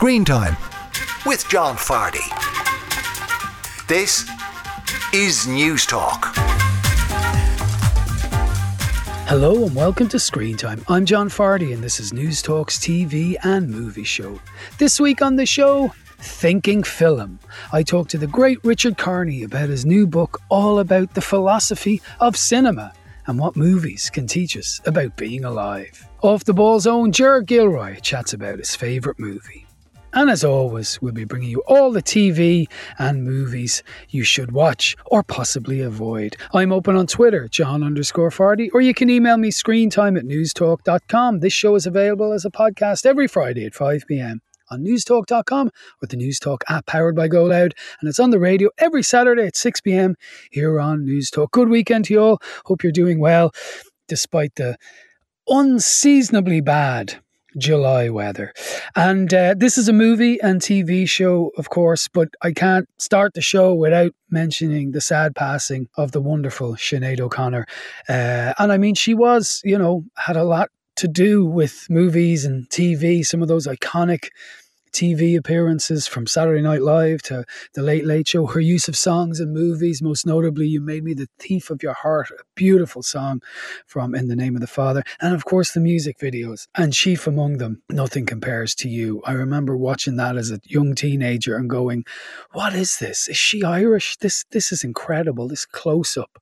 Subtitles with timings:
[0.00, 0.56] Screen Time
[1.26, 2.24] with John Fardy.
[3.86, 4.26] This
[5.12, 6.32] is News Talk.
[9.28, 10.82] Hello and welcome to Screen Time.
[10.88, 14.40] I'm John Fardy and this is News Talk's TV and movie show.
[14.78, 17.38] This week on the show, Thinking Film.
[17.70, 22.00] I talked to the great Richard Kearney about his new book all about the philosophy
[22.20, 22.94] of cinema
[23.26, 26.08] and what movies can teach us about being alive.
[26.22, 29.66] Off the ball's own Ger Gilroy chats about his favourite movie.
[30.12, 34.96] And as always, we'll be bringing you all the TV and movies you should watch
[35.06, 36.36] or possibly avoid.
[36.52, 41.40] I'm open on Twitter, John underscore Fardy, or you can email me screentime at newstalk.com.
[41.40, 44.40] This show is available as a podcast every Friday at 5 pm
[44.70, 47.72] on newstalk.com with the Newstalk app powered by GoLoud.
[48.00, 50.16] And it's on the radio every Saturday at 6 pm
[50.50, 51.50] here on Newstalk.
[51.50, 52.42] Good weekend to you all.
[52.64, 53.52] Hope you're doing well
[54.08, 54.76] despite the
[55.48, 57.20] unseasonably bad
[57.56, 58.52] July weather.
[58.96, 63.34] And uh, this is a movie and TV show, of course, but I can't start
[63.34, 67.66] the show without mentioning the sad passing of the wonderful Sinead O'Connor.
[68.08, 72.44] Uh, and I mean, she was, you know, had a lot to do with movies
[72.44, 74.28] and TV, some of those iconic
[74.92, 79.40] TV appearances from Saturday Night Live to The Late Late Show, her use of songs
[79.40, 83.40] and movies, most notably You Made Me the Thief of Your Heart, a beautiful song
[83.86, 87.26] from In the Name of the Father, and of course the music videos, and chief
[87.26, 89.22] among them, Nothing Compares to You.
[89.24, 92.04] I remember watching that as a young teenager and going,
[92.52, 93.28] What is this?
[93.28, 94.16] Is she Irish?
[94.16, 96.38] This this is incredible, this close up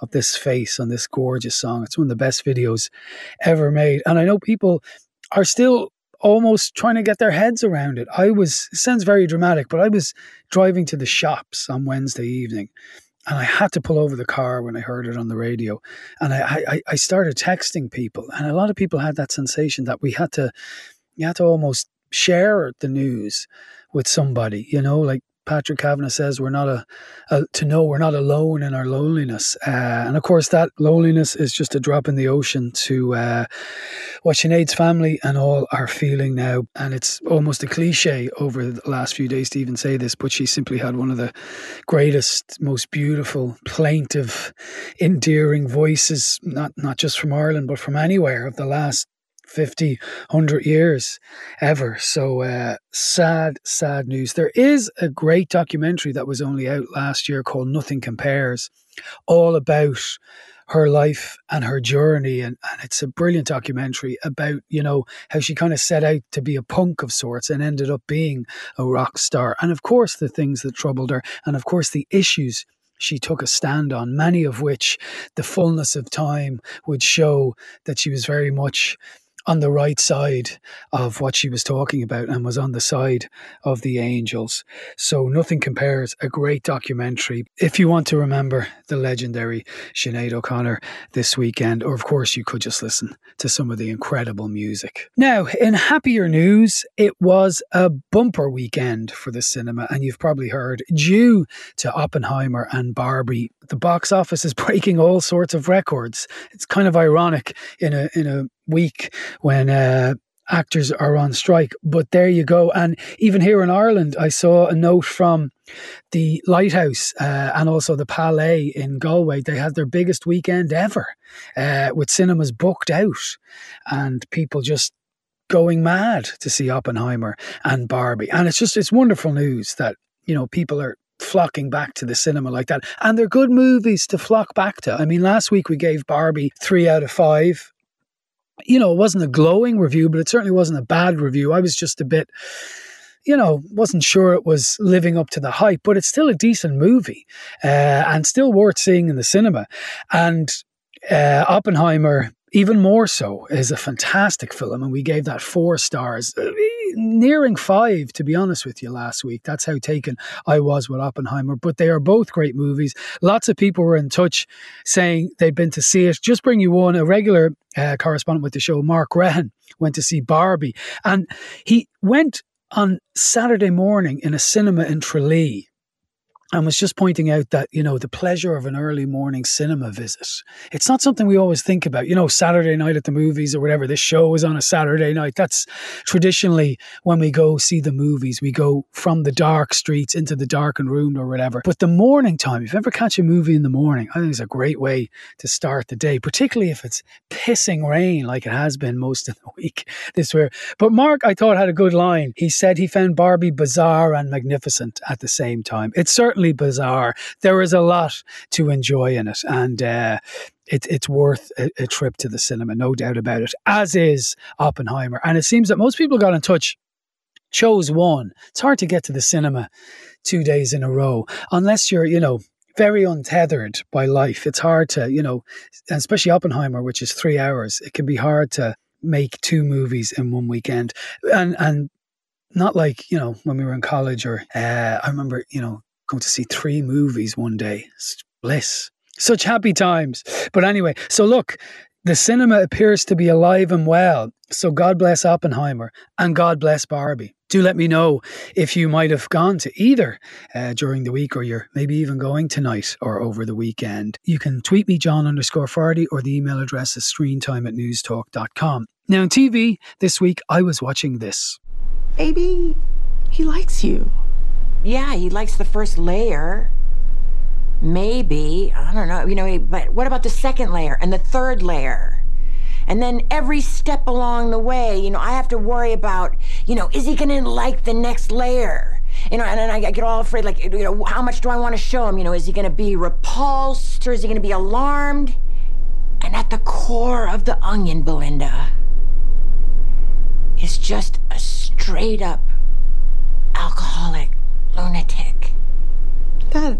[0.00, 1.82] of this face on this gorgeous song.
[1.84, 2.90] It's one of the best videos
[3.42, 4.02] ever made.
[4.06, 4.82] And I know people
[5.32, 5.90] are still
[6.22, 8.08] almost trying to get their heads around it.
[8.16, 10.14] I was, it sounds very dramatic, but I was
[10.50, 12.68] driving to the shops on Wednesday evening
[13.26, 15.80] and I had to pull over the car when I heard it on the radio.
[16.20, 19.84] And I, I, I started texting people, and a lot of people had that sensation
[19.84, 20.50] that we had to,
[21.14, 23.46] you had to almost share the news
[23.92, 26.84] with somebody, you know, like Patrick Kavanagh says we're not a,
[27.30, 31.34] a, to know we're not alone in our loneliness, uh, and of course that loneliness
[31.34, 33.44] is just a drop in the ocean to uh,
[34.22, 36.62] what Sinead's family and all are feeling now.
[36.76, 40.32] And it's almost a cliche over the last few days to even say this, but
[40.32, 41.32] she simply had one of the
[41.86, 44.52] greatest, most beautiful, plaintive,
[45.00, 49.06] endearing voices, not not just from Ireland but from anywhere of the last
[49.52, 49.98] 50,
[50.30, 51.20] 100 years
[51.60, 51.98] ever.
[52.00, 54.32] So uh, sad, sad news.
[54.32, 58.70] There is a great documentary that was only out last year called Nothing Compares,
[59.26, 60.00] all about
[60.68, 65.38] her life and her journey and, and it's a brilliant documentary about you know how
[65.38, 68.46] she kind of set out to be a punk of sorts and ended up being
[68.78, 72.06] a rock star and of course the things that troubled her and of course the
[72.10, 72.64] issues
[73.02, 74.98] she took a stand on, many of which
[75.34, 77.54] the fullness of time would show
[77.84, 78.96] that she was very much
[79.46, 80.50] on the right side
[80.92, 83.28] of what she was talking about and was on the side
[83.64, 84.64] of the angels.
[84.96, 86.14] So nothing compares.
[86.20, 87.44] A great documentary.
[87.58, 89.64] If you want to remember the legendary
[89.94, 90.80] Sinead O'Connor
[91.12, 95.08] this weekend, or of course you could just listen to some of the incredible music.
[95.16, 100.48] Now, in happier news, it was a bumper weekend for the cinema, and you've probably
[100.48, 106.26] heard due to Oppenheimer and Barbie, the box office is breaking all sorts of records.
[106.52, 110.14] It's kind of ironic in a in a week when uh,
[110.50, 111.72] actors are on strike.
[111.82, 112.70] But there you go.
[112.72, 115.50] And even here in Ireland, I saw a note from
[116.10, 119.40] the Lighthouse uh, and also the Pálás in Galway.
[119.40, 121.06] They had their biggest weekend ever
[121.56, 123.36] uh, with cinemas booked out
[123.90, 124.92] and people just
[125.48, 128.30] going mad to see Oppenheimer and Barbie.
[128.30, 132.14] And it's just, it's wonderful news that, you know, people are flocking back to the
[132.14, 132.82] cinema like that.
[133.00, 134.94] And they're good movies to flock back to.
[134.94, 137.71] I mean, last week we gave Barbie three out of five
[138.64, 141.52] you know, it wasn't a glowing review, but it certainly wasn't a bad review.
[141.52, 142.28] I was just a bit,
[143.26, 146.34] you know, wasn't sure it was living up to the hype, but it's still a
[146.34, 147.26] decent movie
[147.64, 147.66] uh,
[148.06, 149.66] and still worth seeing in the cinema.
[150.12, 150.50] And
[151.10, 156.34] uh, Oppenheimer, even more so, is a fantastic film, and we gave that four stars
[156.94, 159.42] nearing five, to be honest with you, last week.
[159.44, 160.16] That's how taken
[160.46, 161.56] I was with Oppenheimer.
[161.56, 162.94] But they are both great movies.
[163.20, 164.46] Lots of people were in touch
[164.84, 166.18] saying they'd been to see it.
[166.20, 170.02] Just bring you one, a regular uh, correspondent with the show, Mark Rehan, went to
[170.02, 170.74] see Barbie.
[171.04, 171.28] And
[171.64, 175.68] he went on Saturday morning in a cinema in Tralee
[176.52, 179.90] and was just pointing out that you know the pleasure of an early morning cinema
[179.90, 180.28] visit
[180.70, 182.06] it's not something we always think about.
[182.06, 185.12] You know saturday night at the movies or whatever this show is on a saturday
[185.12, 185.34] night.
[185.34, 185.66] That's
[186.06, 188.40] traditionally when we go see the movies.
[188.40, 191.62] We go from the dark streets into the darkened room or whatever.
[191.64, 194.30] But the morning time if you ever catch a movie in the morning i think
[194.30, 195.08] it's a great way
[195.38, 199.36] to start the day particularly if it's pissing rain like it has been most of
[199.36, 200.50] the week this year.
[200.78, 202.32] But mark i thought had a good line.
[202.36, 205.92] He said he found barbie bizarre and magnificent at the same time.
[205.94, 207.14] It's certainly certainly bizarre.
[207.42, 210.18] There is a lot to enjoy in it, and uh,
[210.66, 213.54] it, it's worth a, a trip to the cinema, no doubt about it.
[213.66, 216.76] As is Oppenheimer, and it seems that most people got in touch
[217.52, 218.32] chose one.
[218.48, 219.68] It's hard to get to the cinema
[220.24, 222.40] two days in a row unless you're, you know,
[222.78, 224.46] very untethered by life.
[224.46, 225.44] It's hard to, you know,
[225.90, 227.82] especially Oppenheimer, which is three hours.
[227.84, 230.94] It can be hard to make two movies in one weekend,
[231.24, 231.90] and and
[232.54, 235.82] not like you know when we were in college or uh, I remember you know
[236.12, 237.86] going to see three movies one day.
[237.96, 238.90] It's bliss.
[239.18, 240.22] Such happy times.
[240.52, 241.56] But anyway, so look,
[242.04, 244.30] the cinema appears to be alive and well.
[244.50, 247.34] So God bless Oppenheimer and God bless Barbie.
[247.48, 248.20] Do let me know
[248.54, 250.18] if you might have gone to either
[250.54, 254.18] uh, during the week or you're maybe even going tonight or over the weekend.
[254.24, 258.86] You can tweet me, John underscore Fardy, or the email address is screentime at newstalk.com.
[259.08, 261.58] Now, on TV this week, I was watching this.
[262.16, 262.74] Baby,
[263.30, 264.10] he likes you.
[264.84, 266.70] Yeah, he likes the first layer.
[267.80, 268.72] Maybe.
[268.74, 269.26] I don't know.
[269.26, 272.24] You know, but what about the second layer and the third layer?
[272.86, 276.34] And then every step along the way, you know, I have to worry about,
[276.66, 279.00] you know, is he going to like the next layer?
[279.30, 281.56] You know, and then I get all afraid, like, you know, how much do I
[281.56, 282.18] want to show him?
[282.18, 285.36] You know, is he going to be repulsed or is he going to be alarmed?
[286.22, 288.70] And at the core of the onion, Belinda,
[290.60, 292.40] is just a straight up
[293.54, 294.31] alcoholic
[294.76, 295.52] lunatic.
[296.50, 296.78] That.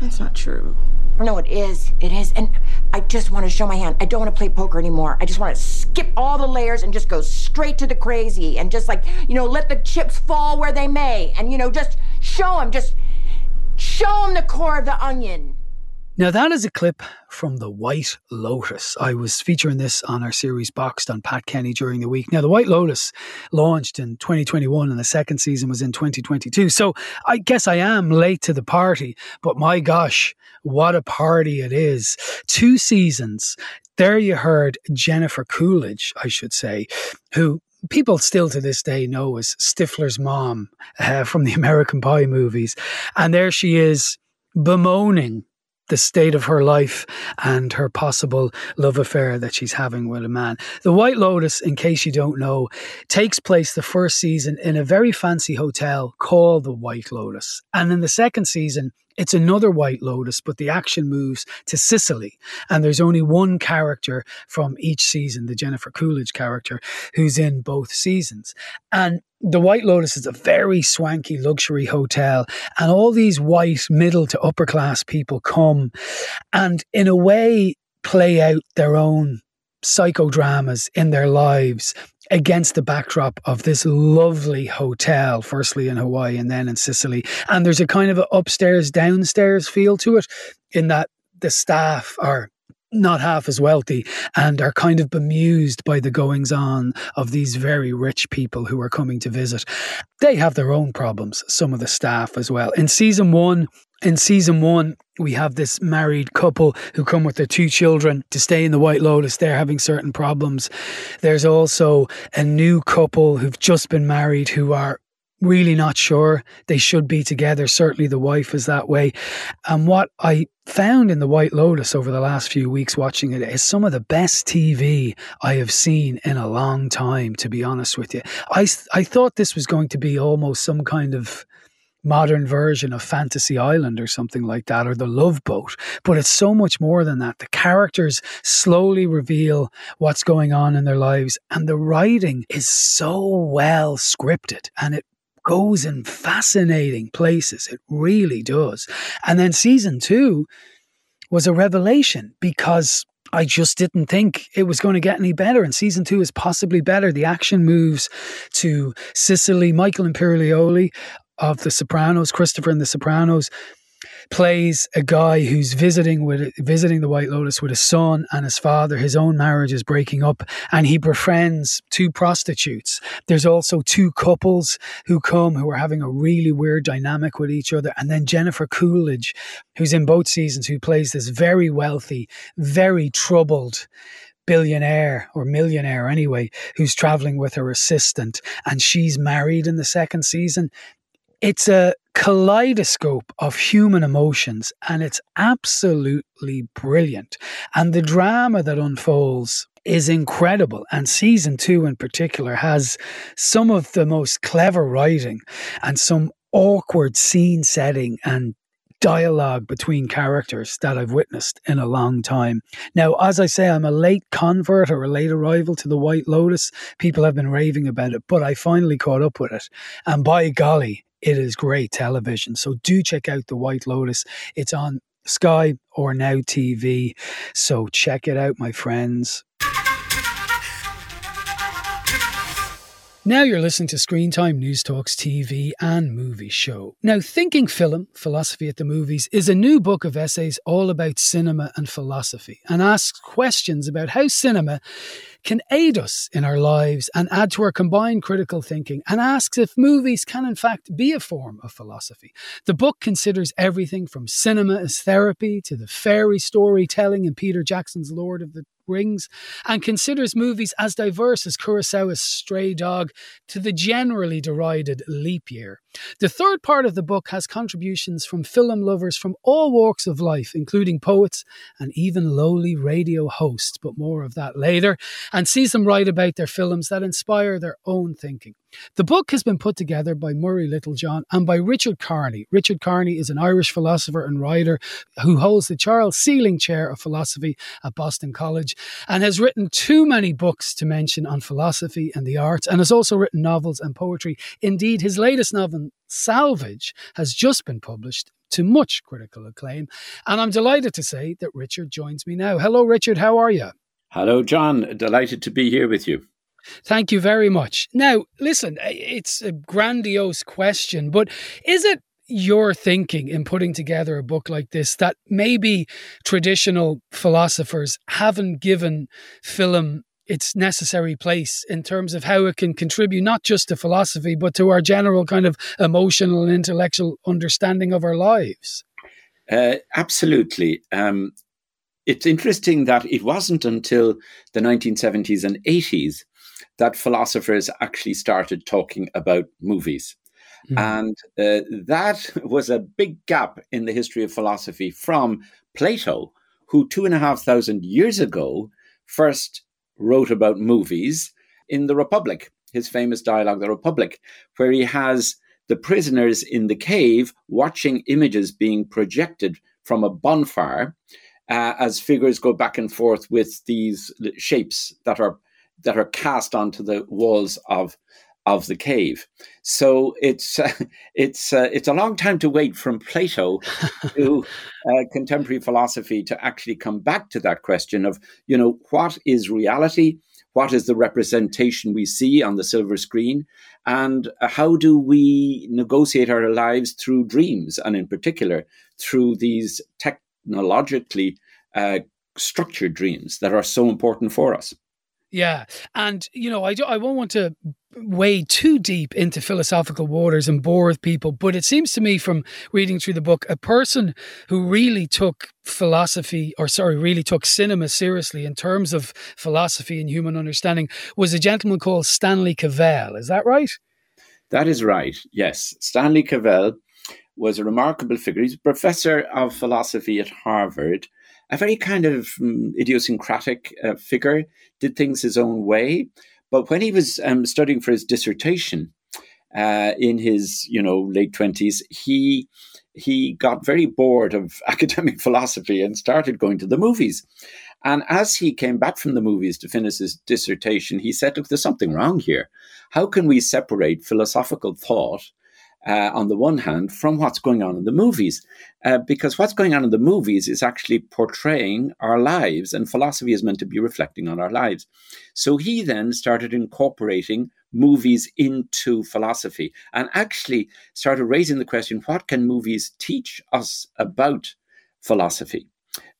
[0.00, 0.76] That's not true.
[1.20, 1.92] No, it is.
[2.00, 2.32] It is.
[2.32, 2.50] And
[2.92, 3.96] I just want to show my hand.
[4.00, 5.18] I don't want to play poker anymore.
[5.20, 8.58] I just want to skip all the layers and just go straight to the crazy
[8.58, 11.34] and just like, you know, let the chips fall where they may.
[11.36, 12.94] And, you know, just show them, just
[13.74, 15.56] show them the core of the onion.
[16.18, 17.00] Now, that is a clip
[17.30, 18.96] from The White Lotus.
[19.00, 22.32] I was featuring this on our series Boxed on Pat Kenny during the week.
[22.32, 23.12] Now, The White Lotus
[23.52, 26.70] launched in 2021 and the second season was in 2022.
[26.70, 26.92] So
[27.26, 31.72] I guess I am late to the party, but my gosh, what a party it
[31.72, 32.16] is.
[32.48, 33.54] Two seasons.
[33.96, 36.88] There you heard Jennifer Coolidge, I should say,
[37.32, 40.68] who people still to this day know as Stifler's mom
[40.98, 42.74] uh, from the American Pie movies.
[43.14, 44.18] And there she is
[44.60, 45.44] bemoaning
[45.88, 47.06] the state of her life
[47.42, 50.56] and her possible love affair that she's having with a man.
[50.82, 52.68] The White Lotus, in case you don't know,
[53.08, 57.62] takes place the first season in a very fancy hotel called the White Lotus.
[57.74, 62.38] And in the second season, it's another White Lotus, but the action moves to Sicily.
[62.70, 66.80] And there's only one character from each season, the Jennifer Coolidge character,
[67.14, 68.54] who's in both seasons.
[68.92, 72.46] And the White Lotus is a very swanky luxury hotel,
[72.78, 75.92] and all these white middle to upper class people come
[76.52, 79.40] and, in a way, play out their own
[79.82, 81.94] psychodramas in their lives
[82.30, 87.24] against the backdrop of this lovely hotel, firstly in Hawaii and then in Sicily.
[87.48, 90.26] And there's a kind of an upstairs, downstairs feel to it
[90.72, 91.08] in that
[91.40, 92.50] the staff are
[92.92, 94.06] not half as wealthy
[94.36, 98.80] and are kind of bemused by the goings on of these very rich people who
[98.80, 99.64] are coming to visit.
[100.20, 102.70] They have their own problems, some of the staff as well.
[102.72, 103.68] In season one,
[104.02, 108.38] in season one, we have this married couple who come with their two children to
[108.38, 109.36] stay in the White Lotus.
[109.36, 110.70] They're having certain problems.
[111.20, 115.00] There's also a new couple who've just been married who are
[115.40, 117.66] really not sure they should be together.
[117.66, 119.12] Certainly the wife is that way.
[119.66, 123.42] And what I found in the White Lotus over the last few weeks watching it
[123.42, 127.64] is some of the best TV I have seen in a long time, to be
[127.64, 128.22] honest with you.
[128.50, 131.46] I, I thought this was going to be almost some kind of
[132.04, 135.76] modern version of Fantasy Island or something like that, or The Love Boat.
[136.04, 137.38] But it's so much more than that.
[137.38, 143.26] The characters slowly reveal what's going on in their lives, and the writing is so
[143.26, 145.04] well scripted and it
[145.48, 147.68] goes in fascinating places.
[147.72, 148.86] It really does.
[149.26, 150.44] And then season two
[151.30, 155.62] was a revelation because I just didn't think it was going to get any better.
[155.62, 157.12] And season two is possibly better.
[157.12, 158.10] The action moves
[158.54, 159.72] to Sicily.
[159.72, 160.90] Michael Imperioli
[161.38, 163.48] of The Sopranos, Christopher and The Sopranos,
[164.30, 168.58] plays a guy who's visiting with visiting the White Lotus with his son and his
[168.58, 168.96] father.
[168.96, 170.42] His own marriage is breaking up,
[170.72, 173.00] and he befriends two prostitutes.
[173.26, 177.72] There's also two couples who come who are having a really weird dynamic with each
[177.72, 179.34] other, and then Jennifer Coolidge,
[179.76, 183.86] who's in both seasons, who plays this very wealthy, very troubled
[184.46, 190.24] billionaire or millionaire anyway, who's traveling with her assistant, and she's married in the second
[190.24, 190.70] season.
[191.40, 197.38] It's a kaleidoscope of human emotions, and it's absolutely brilliant.
[197.76, 200.84] And the drama that unfolds is incredible.
[200.90, 202.98] And season two, in particular, has
[203.36, 205.38] some of the most clever writing
[205.80, 208.56] and some awkward scene setting and
[209.00, 212.62] dialogue between characters that I've witnessed in a long time.
[212.96, 216.26] Now, as I say, I'm a late convert or a late arrival to the White
[216.26, 216.72] Lotus.
[216.98, 219.68] People have been raving about it, but I finally caught up with it.
[220.04, 222.56] And by golly, it is great television.
[222.56, 224.24] So do check out The White Lotus.
[224.56, 227.12] It's on Sky or Now TV.
[227.54, 229.44] So check it out, my friends.
[233.24, 236.94] Now you're listening to Screen Time News Talks TV and Movie Show.
[237.02, 241.18] Now, Thinking Film, Philosophy at the Movies, is a new book of essays all about
[241.18, 244.80] cinema and philosophy and asks questions about how cinema
[245.42, 249.58] can aid us in our lives and add to our combined critical thinking and asks
[249.58, 252.32] if movies can in fact be a form of philosophy.
[252.66, 258.12] The book considers everything from cinema as therapy to the fairy storytelling in Peter Jackson's
[258.12, 259.28] Lord of the Rings,
[259.66, 263.10] and considers movies as diverse as Kurosawa's Stray Dog
[263.48, 265.80] to the generally derided Leap Year.
[266.20, 270.20] The third part of the book has contributions from film lovers from all walks of
[270.20, 271.44] life, including poets
[271.78, 274.96] and even lowly radio hosts, but more of that later,
[275.32, 278.54] and sees them write about their films that inspire their own thinking.
[278.96, 282.46] The book has been put together by Murray Littlejohn and by Richard Kearney.
[282.50, 284.78] Richard Kearney is an Irish philosopher and writer
[285.22, 288.74] who holds the Charles Seelig Chair of Philosophy at Boston College
[289.08, 292.92] and has written too many books to mention on philosophy and the arts and has
[292.92, 294.36] also written novels and poetry.
[294.60, 299.88] Indeed, his latest novel, Salvage, has just been published to much critical acclaim.
[300.26, 302.58] And I'm delighted to say that Richard joins me now.
[302.58, 303.18] Hello, Richard.
[303.18, 303.70] How are you?
[304.10, 304.96] Hello, John.
[304.96, 306.26] Delighted to be here with you.
[306.84, 307.88] Thank you very much.
[307.92, 311.28] Now, listen, it's a grandiose question, but
[311.64, 315.86] is it your thinking in putting together a book like this that maybe
[316.24, 319.08] traditional philosophers haven't given
[319.42, 324.34] film its necessary place in terms of how it can contribute not just to philosophy
[324.34, 328.84] but to our general kind of emotional and intellectual understanding of our lives
[329.50, 331.32] uh, absolutely um,
[332.08, 334.16] it's interesting that it wasn't until
[334.54, 336.24] the 1970s and 80s
[336.78, 340.16] that philosophers actually started talking about movies.
[340.70, 340.78] Mm.
[340.78, 345.42] And uh, that was a big gap in the history of philosophy from
[345.76, 346.32] Plato,
[346.68, 348.70] who two and a half thousand years ago
[349.04, 349.62] first
[349.98, 351.32] wrote about movies
[351.68, 354.20] in the Republic, his famous dialogue, The Republic,
[354.56, 355.36] where he has
[355.68, 360.94] the prisoners in the cave watching images being projected from a bonfire
[361.50, 365.38] uh, as figures go back and forth with these shapes that are
[365.84, 367.96] that are cast onto the walls of
[368.54, 369.26] of the cave.
[369.62, 370.72] So it's uh,
[371.14, 373.60] it's uh, it's a long time to wait from Plato
[374.14, 374.44] to
[374.86, 379.50] uh, contemporary philosophy to actually come back to that question of you know what is
[379.50, 380.18] reality,
[380.54, 383.46] what is the representation we see on the silver screen,
[383.86, 388.66] and how do we negotiate our lives through dreams, and in particular
[388.98, 391.36] through these technologically
[391.74, 391.98] uh,
[392.36, 394.74] structured dreams that are so important for us.
[395.30, 397.54] Yeah, and you know, I do, I won't want to
[397.96, 402.18] wade too deep into philosophical waters and bore with people, but it seems to me
[402.18, 404.14] from reading through the book, a person
[404.48, 410.08] who really took philosophy, or sorry, really took cinema seriously in terms of philosophy and
[410.08, 413.16] human understanding, was a gentleman called Stanley Cavell.
[413.16, 413.70] Is that right?
[414.50, 415.16] That is right.
[415.32, 416.74] Yes, Stanley Cavell
[417.36, 418.42] was a remarkable figure.
[418.42, 421.06] He's a professor of philosophy at Harvard
[421.50, 424.44] a very kind of um, idiosyncratic uh, figure,
[424.80, 426.08] did things his own way.
[426.50, 428.92] But when he was um, studying for his dissertation
[429.54, 432.48] uh, in his, you know, late twenties, he
[432.94, 437.26] he got very bored of academic philosophy and started going to the movies.
[437.84, 441.48] And as he came back from the movies to finish his dissertation, he said, Look,
[441.48, 442.50] there's something wrong here.
[442.90, 445.30] How can we separate philosophical thought
[445.88, 448.46] uh, on the one hand from what's going on in the movies.
[448.84, 453.32] Uh, because what's going on in the movies is actually portraying our lives, and philosophy
[453.32, 454.86] is meant to be reflecting on our lives.
[455.34, 462.26] So he then started incorporating movies into philosophy and actually started raising the question what
[462.28, 464.54] can movies teach us about
[465.00, 465.66] philosophy?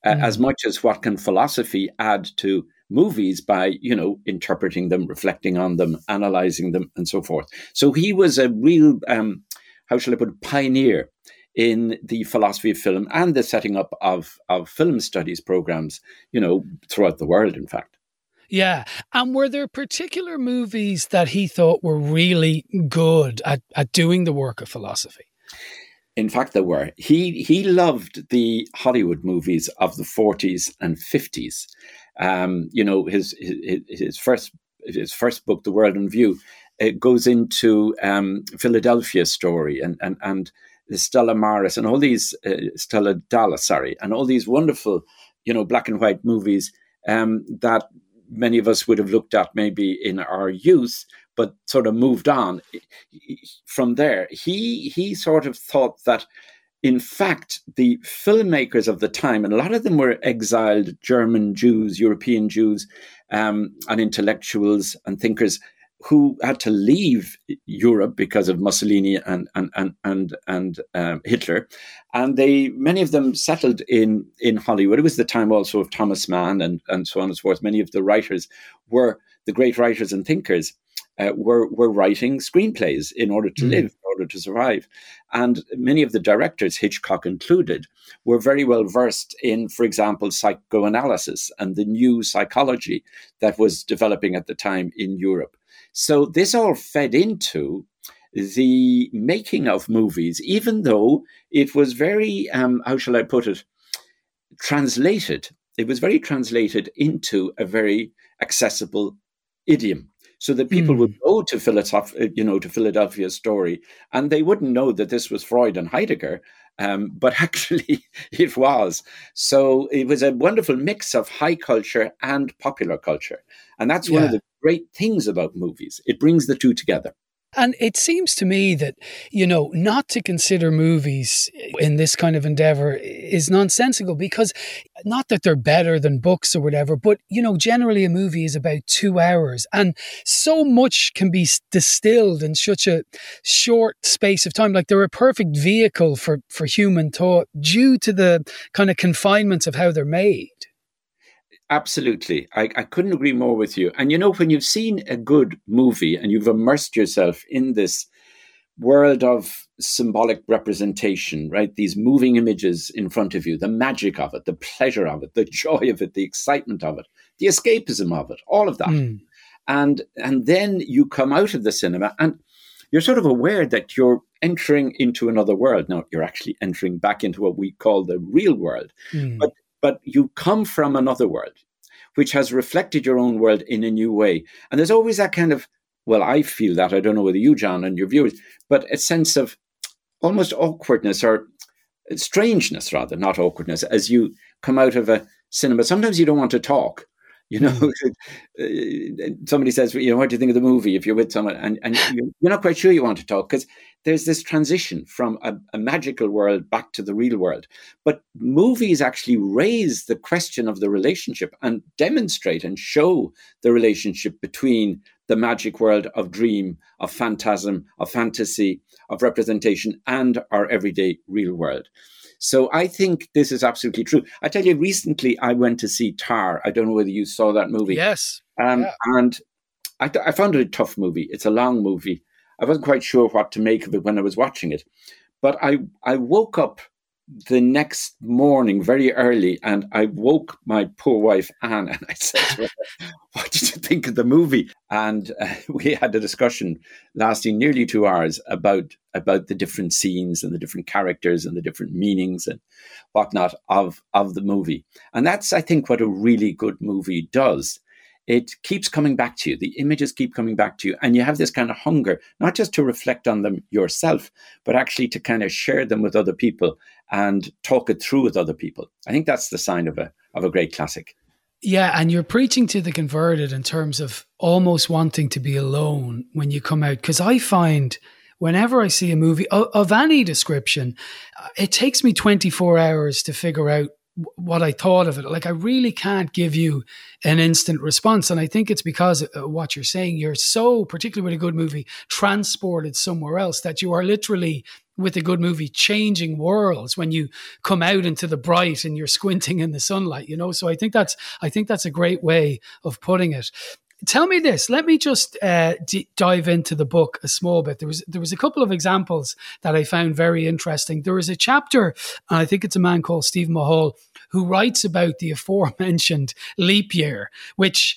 [0.05, 0.23] Uh, mm.
[0.23, 5.59] As much as what can philosophy add to movies by, you know, interpreting them, reflecting
[5.59, 7.47] on them, analyzing them, and so forth.
[7.75, 9.43] So he was a real, um,
[9.89, 11.11] how shall I put it, pioneer
[11.55, 16.41] in the philosophy of film and the setting up of, of film studies programs, you
[16.41, 17.97] know, throughout the world, in fact.
[18.49, 18.85] Yeah.
[19.13, 24.33] And were there particular movies that he thought were really good at, at doing the
[24.33, 25.25] work of philosophy?
[26.17, 26.91] In fact, there were.
[26.97, 31.67] He he loved the Hollywood movies of the 40s and 50s.
[32.19, 34.51] Um, you know, his, his, his first
[34.85, 36.39] his first book, The World in View,
[36.79, 40.51] it goes into um, Philadelphia story and and and
[40.93, 45.03] Stella Maris and all these uh, Stella Dallas, sorry, and all these wonderful,
[45.45, 46.73] you know, black and white movies
[47.07, 47.85] um, that
[48.31, 51.05] many of us would have looked at maybe in our youth,
[51.37, 52.63] but sort of moved on
[53.67, 54.29] from there.
[54.31, 56.27] He he sort of thought that,
[56.83, 61.55] in fact, the filmmakers of the time, and a lot of them were exiled German
[61.55, 62.87] Jews, European Jews,
[63.31, 65.61] um, and intellectuals and thinkers
[66.01, 67.37] who had to leave
[67.67, 71.69] Europe because of Mussolini and and and and, and um, Hitler,
[72.15, 74.99] and they many of them settled in in Hollywood.
[74.99, 77.63] It was the time also of Thomas Mann and and so on and so forth.
[77.63, 78.49] Many of the writers
[78.89, 80.75] were the great writers and thinkers
[81.19, 83.71] uh, were were writing screenplays in order to mm.
[83.71, 84.89] live, in order to survive,
[85.33, 87.87] and many of the directors, Hitchcock included,
[88.25, 93.05] were very well versed in, for example, psychoanalysis and the new psychology
[93.41, 95.57] that was developing at the time in Europe.
[95.93, 97.87] So this all fed into
[98.33, 103.65] the making of movies, even though it was very, um, how shall I put it,
[104.61, 105.49] translated.
[105.77, 109.17] It was very translated into a very accessible
[109.67, 110.99] idiom so that people mm.
[110.99, 113.81] would go to Philadelphia, you know, to Philadelphia story,
[114.13, 116.41] and they wouldn't know that this was Freud and Heidegger,
[116.79, 119.03] um, but actually it was.
[119.35, 123.43] So it was a wonderful mix of high culture and popular culture,
[123.79, 124.15] and that's yeah.
[124.15, 126.01] one of the great things about movies.
[126.07, 127.15] It brings the two together.
[127.57, 128.97] And it seems to me that,
[129.31, 134.53] you know, not to consider movies in this kind of endeavor is nonsensical because
[135.05, 138.55] not that they're better than books or whatever, but, you know, generally a movie is
[138.55, 143.03] about two hours and so much can be distilled in such a
[143.43, 144.75] short space of time.
[144.75, 149.67] Like they're a perfect vehicle for, for human thought due to the kind of confinements
[149.67, 150.51] of how they're made.
[151.71, 152.49] Absolutely.
[152.55, 153.93] I, I couldn't agree more with you.
[153.99, 158.07] And you know, when you've seen a good movie and you've immersed yourself in this
[158.79, 161.75] world of symbolic representation, right?
[161.75, 165.35] These moving images in front of you, the magic of it, the pleasure of it,
[165.35, 167.07] the joy of it, the excitement of it,
[167.39, 168.89] the escapism of it, all of that.
[168.89, 169.21] Mm.
[169.67, 172.39] And and then you come out of the cinema and
[172.91, 175.91] you're sort of aware that you're entering into another world.
[175.91, 178.93] Now you're actually entering back into what we call the real world.
[179.13, 179.39] Mm.
[179.39, 181.53] But but you come from another world
[182.19, 184.43] which has reflected your own world in a new way.
[184.73, 185.69] And there's always that kind of,
[186.05, 186.93] well, I feel that.
[186.93, 188.35] I don't know whether you, John, and your viewers,
[188.69, 189.57] but a sense of
[190.21, 191.47] almost awkwardness or
[192.17, 195.85] strangeness, rather, not awkwardness, as you come out of a cinema.
[195.85, 197.07] Sometimes you don't want to talk.
[197.51, 197.91] You know,
[198.61, 199.49] mm.
[199.49, 201.57] somebody says, you know, what do you think of the movie if you're with someone
[201.57, 203.67] and, and you're not quite sure you want to talk because
[204.05, 207.67] there's this transition from a, a, magical world back to the real world.
[208.05, 213.33] But movies actually raise the question of the relationship and demonstrate and show
[213.63, 218.81] the relationship between the magic world of dream, of phantasm, of fantasy,
[219.11, 221.89] of representation, and our everyday real world.
[222.39, 224.23] So I think this is absolutely true.
[224.43, 226.63] I tell you, recently I went to see Tar.
[226.65, 227.97] I don't know whether you saw that movie.
[227.97, 228.41] Yes.
[228.63, 228.93] Um, yeah.
[229.05, 229.39] And
[230.01, 231.29] I, th- I found it a tough movie.
[231.31, 232.23] It's a long movie.
[232.61, 234.85] I wasn't quite sure what to make of it when I was watching it.
[235.41, 236.81] But I, I woke up
[237.49, 242.41] the next morning very early and I woke my poor wife Anne and I said
[242.57, 242.69] her,
[243.33, 244.71] What did you think of the movie?
[244.91, 246.79] And uh, we had a discussion
[247.15, 251.63] lasting nearly two hours about about the different scenes and the different characters and the
[251.63, 252.61] different meanings and
[253.13, 254.85] whatnot of of the movie.
[255.13, 257.79] And that's I think what a really good movie does
[258.29, 259.57] it keeps coming back to you.
[259.57, 260.97] The images keep coming back to you.
[261.01, 264.31] And you have this kind of hunger, not just to reflect on them yourself,
[264.65, 266.79] but actually to kind of share them with other people
[267.11, 268.91] and talk it through with other people.
[269.09, 271.17] I think that's the sign of a, of a great classic.
[271.63, 276.27] Yeah, and you're preaching to the converted in terms of almost wanting to be alone
[276.35, 276.99] when you come out.
[276.99, 277.97] Because I find
[278.39, 280.97] whenever I see a movie of, of any description,
[281.43, 283.89] uh, it takes me 24 hours to figure out
[284.37, 285.25] what I thought of it.
[285.25, 286.85] Like I really can't give you
[287.25, 290.17] an instant response, and I think it's because what you're saying.
[290.17, 294.65] You're so, particularly with a good movie, transported somewhere else that you are literally
[294.97, 297.29] with a good movie changing worlds when you
[297.63, 300.51] come out into the bright and you're squinting in the sunlight you know?
[300.51, 303.53] So i think that's i think that's a great way of putting it.
[304.07, 304.71] Tell me this.
[304.71, 307.81] Let me just uh, d- dive into the book a small bit.
[307.81, 311.03] There was there was a couple of examples that i found very interesting.
[311.03, 311.95] There is a chapter
[312.31, 313.97] i think it's a man called steve Mulhall
[314.29, 317.97] who writes about the aforementioned leap year which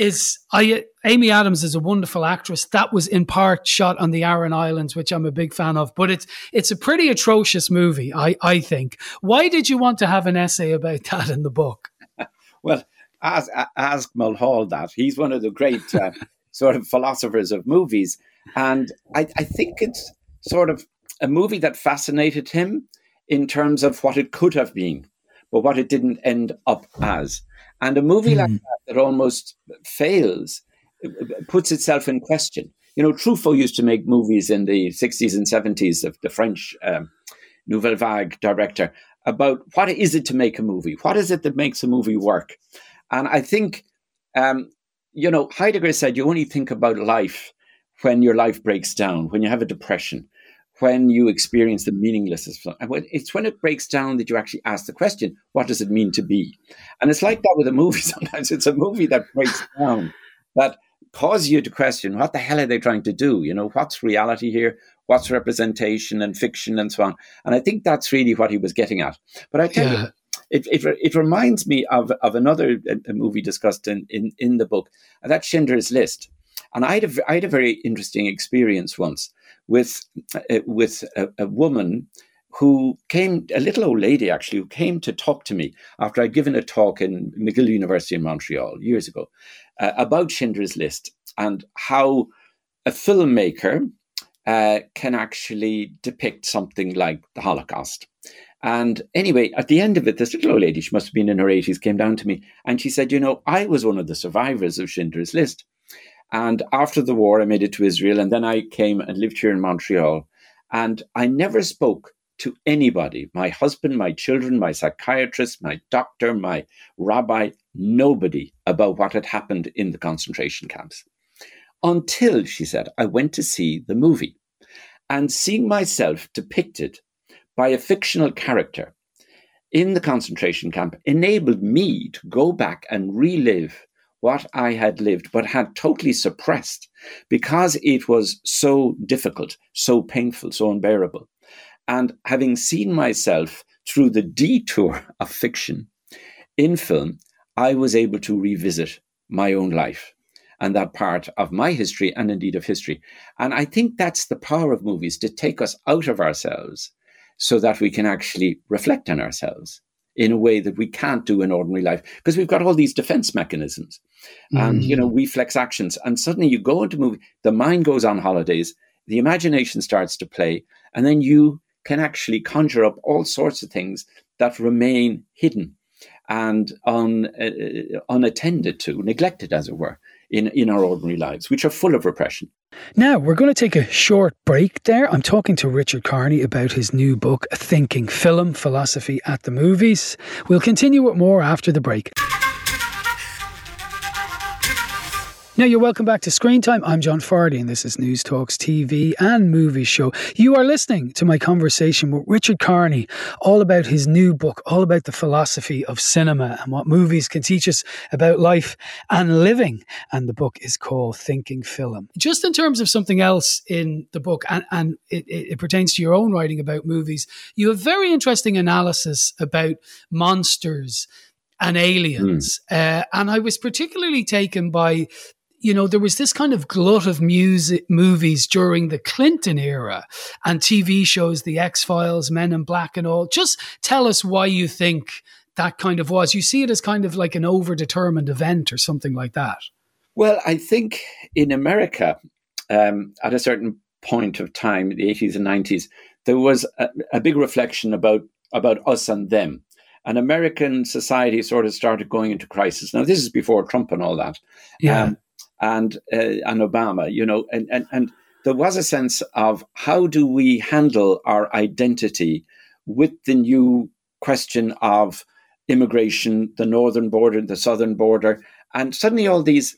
[0.00, 2.64] is I Amy Adams is a wonderful actress.
[2.66, 5.94] That was in part shot on the Aran Islands, which I'm a big fan of.
[5.94, 8.98] But it's it's a pretty atrocious movie, I I think.
[9.20, 11.90] Why did you want to have an essay about that in the book?
[12.62, 12.82] well,
[13.22, 14.90] ask ask Mulhall that.
[14.94, 16.12] He's one of the great uh,
[16.50, 18.16] sort of philosophers of movies,
[18.56, 20.86] and I, I think it's sort of
[21.20, 22.88] a movie that fascinated him
[23.28, 25.06] in terms of what it could have been,
[25.52, 27.42] but what it didn't end up as.
[27.80, 28.38] And a movie mm.
[28.38, 28.54] like hmm.
[28.54, 30.62] that that almost fails
[31.48, 32.72] puts itself in question.
[32.96, 36.76] You know, Truffaut used to make movies in the 60s and 70s of the French
[36.82, 37.10] um,
[37.66, 38.92] Nouvelle Vague director
[39.26, 40.96] about what is it to make a movie?
[41.02, 42.56] What is it that makes a movie work?
[43.10, 43.84] And I think,
[44.36, 44.70] um,
[45.12, 47.52] you know, Heidegger said you only think about life
[48.02, 50.28] when your life breaks down, when you have a depression,
[50.80, 52.66] when you experience the meaninglessness.
[52.80, 56.10] It's when it breaks down that you actually ask the question, what does it mean
[56.12, 56.58] to be?
[57.00, 58.00] And it's like that with a movie.
[58.00, 60.12] Sometimes it's a movie that breaks down,
[60.56, 60.78] that
[61.12, 63.42] causes you to question, what the hell are they trying to do?
[63.42, 64.78] You know, what's reality here?
[65.06, 67.14] What's representation and fiction and so on?
[67.44, 69.18] And I think that's really what he was getting at.
[69.50, 70.02] But I tell yeah.
[70.02, 70.08] you,
[70.50, 74.58] it, it, it, reminds me of, of another uh, a, movie discussed in, in, in
[74.58, 74.88] the book,
[75.22, 76.30] and that's Schindler's List.
[76.74, 79.32] And I had a, I had a very interesting experience once
[79.70, 80.04] with
[80.34, 82.08] uh, with a, a, woman
[82.58, 86.34] who came, a little old lady actually, who came to talk to me after I'd
[86.34, 89.30] given a talk in McGill University in Montreal years ago
[89.78, 92.26] uh, about Schindler's List and how
[92.84, 93.88] a filmmaker
[94.46, 98.08] uh, can actually depict something like the Holocaust.
[98.62, 101.28] And anyway, at the end of it, this little old lady, she must have been
[101.28, 103.98] in her 80s, came down to me and she said, You know, I was one
[103.98, 105.64] of the survivors of Schindler's List.
[106.32, 108.20] And after the war, I made it to Israel.
[108.20, 110.28] And then I came and lived here in Montreal.
[110.72, 116.64] And I never spoke to anybody my husband, my children, my psychiatrist, my doctor, my
[116.96, 121.04] rabbi, nobody about what had happened in the concentration camps.
[121.82, 124.36] Until, she said, I went to see the movie.
[125.08, 127.00] And seeing myself depicted
[127.56, 128.94] by a fictional character
[129.72, 133.86] in the concentration camp enabled me to go back and relive
[134.20, 136.88] what I had lived, but had totally suppressed
[137.28, 141.28] because it was so difficult, so painful, so unbearable.
[141.88, 145.88] And having seen myself through the detour of fiction
[146.56, 147.18] in film,
[147.56, 150.14] I was able to revisit my own life
[150.60, 153.00] and that part of my history and indeed of history.
[153.38, 156.92] And I think that's the power of movies to take us out of ourselves
[157.38, 159.80] so that we can actually reflect on ourselves
[160.16, 162.94] in a way that we can't do in ordinary life because we've got all these
[162.94, 164.00] defense mechanisms
[164.52, 164.60] mm.
[164.60, 165.16] and you know mm.
[165.16, 168.74] reflex actions and suddenly you go into movie the mind goes on holidays
[169.06, 170.62] the imagination starts to play
[170.94, 174.04] and then you can actually conjure up all sorts of things
[174.38, 175.74] that remain hidden
[176.28, 179.98] and un, uh, unattended to neglected as it were
[180.30, 182.50] in, in our ordinary lives, which are full of repression.
[182.96, 185.12] Now, we're going to take a short break there.
[185.12, 190.16] I'm talking to Richard Kearney about his new book, Thinking Film Philosophy at the Movies.
[190.48, 192.12] We'll continue with more after the break.
[195.60, 196.82] Now, you're welcome back to Screen Time.
[196.86, 200.10] I'm John Fardy, and this is News Talks TV and movie show.
[200.34, 203.06] You are listening to my conversation with Richard Kearney,
[203.42, 207.42] all about his new book, all about the philosophy of cinema and what movies can
[207.42, 208.74] teach us about life
[209.10, 209.84] and living.
[210.12, 212.08] And the book is called Thinking Film.
[212.16, 215.92] Just in terms of something else in the book, and, and it, it, it pertains
[215.92, 219.76] to your own writing about movies, you have very interesting analysis about
[220.10, 221.06] monsters
[221.60, 222.60] and aliens.
[222.70, 223.00] Mm.
[223.00, 225.06] Uh, and I was particularly taken by
[225.60, 230.06] you know, there was this kind of glut of music movies during the Clinton era
[230.44, 233.26] and TV shows, The X Files, Men in Black, and all.
[233.26, 235.22] Just tell us why you think
[235.56, 236.34] that kind of was.
[236.34, 239.58] You see it as kind of like an overdetermined event or something like that.
[240.14, 241.00] Well, I think
[241.34, 242.18] in America,
[242.70, 245.88] um, at a certain point of time, the 80s and 90s,
[246.24, 249.62] there was a, a big reflection about about us and them.
[250.04, 252.94] And American society sort of started going into crisis.
[252.94, 254.38] Now, this is before Trump and all that.
[254.80, 255.04] Yeah.
[255.04, 255.18] Um,
[255.60, 258.12] and uh, and Obama, you know, and, and and
[258.44, 262.44] there was a sense of how do we handle our identity
[262.86, 265.24] with the new question of
[265.68, 268.42] immigration, the northern border, the southern border,
[268.74, 269.76] and suddenly all these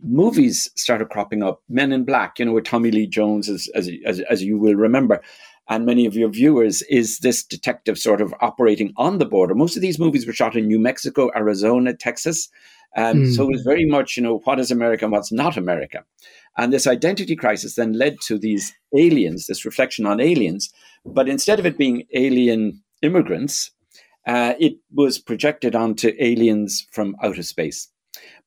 [0.00, 1.62] movies started cropping up.
[1.68, 4.74] Men in Black, you know, with Tommy Lee Jones, as as as, as you will
[4.74, 5.20] remember,
[5.68, 9.54] and many of your viewers, is this detective sort of operating on the border.
[9.54, 12.48] Most of these movies were shot in New Mexico, Arizona, Texas.
[12.96, 13.34] Um, mm.
[13.34, 16.04] So it was very much, you know, what is America and what's not America.
[16.56, 20.72] And this identity crisis then led to these aliens, this reflection on aliens.
[21.04, 23.70] But instead of it being alien immigrants,
[24.26, 27.88] uh, it was projected onto aliens from outer space.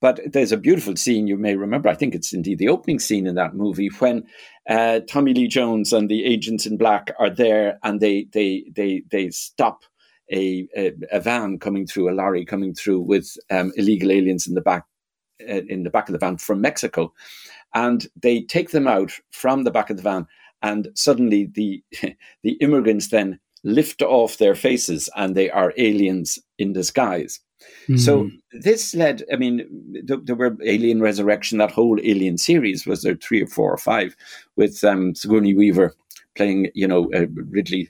[0.02, 1.88] But there's a beautiful scene you may remember.
[1.88, 4.24] I think it's indeed the opening scene in that movie when
[4.70, 9.04] uh, Tommy Lee Jones and the agents in black are there and they they they
[9.12, 9.84] they stop
[10.32, 14.56] a, a, a van coming through, a lorry coming through with um, illegal aliens in
[14.56, 14.86] the back
[15.50, 17.14] uh, in the back of the van from Mexico,
[17.74, 20.28] and they take them out from the back of the van,
[20.62, 21.84] and suddenly the
[22.44, 27.40] the immigrants then lift off their faces and they are aliens in disguise.
[27.88, 28.00] Mm.
[28.00, 29.68] So this led, I mean,
[30.04, 33.78] there, there, were Alien Resurrection, that whole Alien series was there three or four or
[33.78, 34.16] five
[34.56, 35.94] with um, Sigourney Weaver
[36.36, 37.90] playing, you know, uh, Ridley,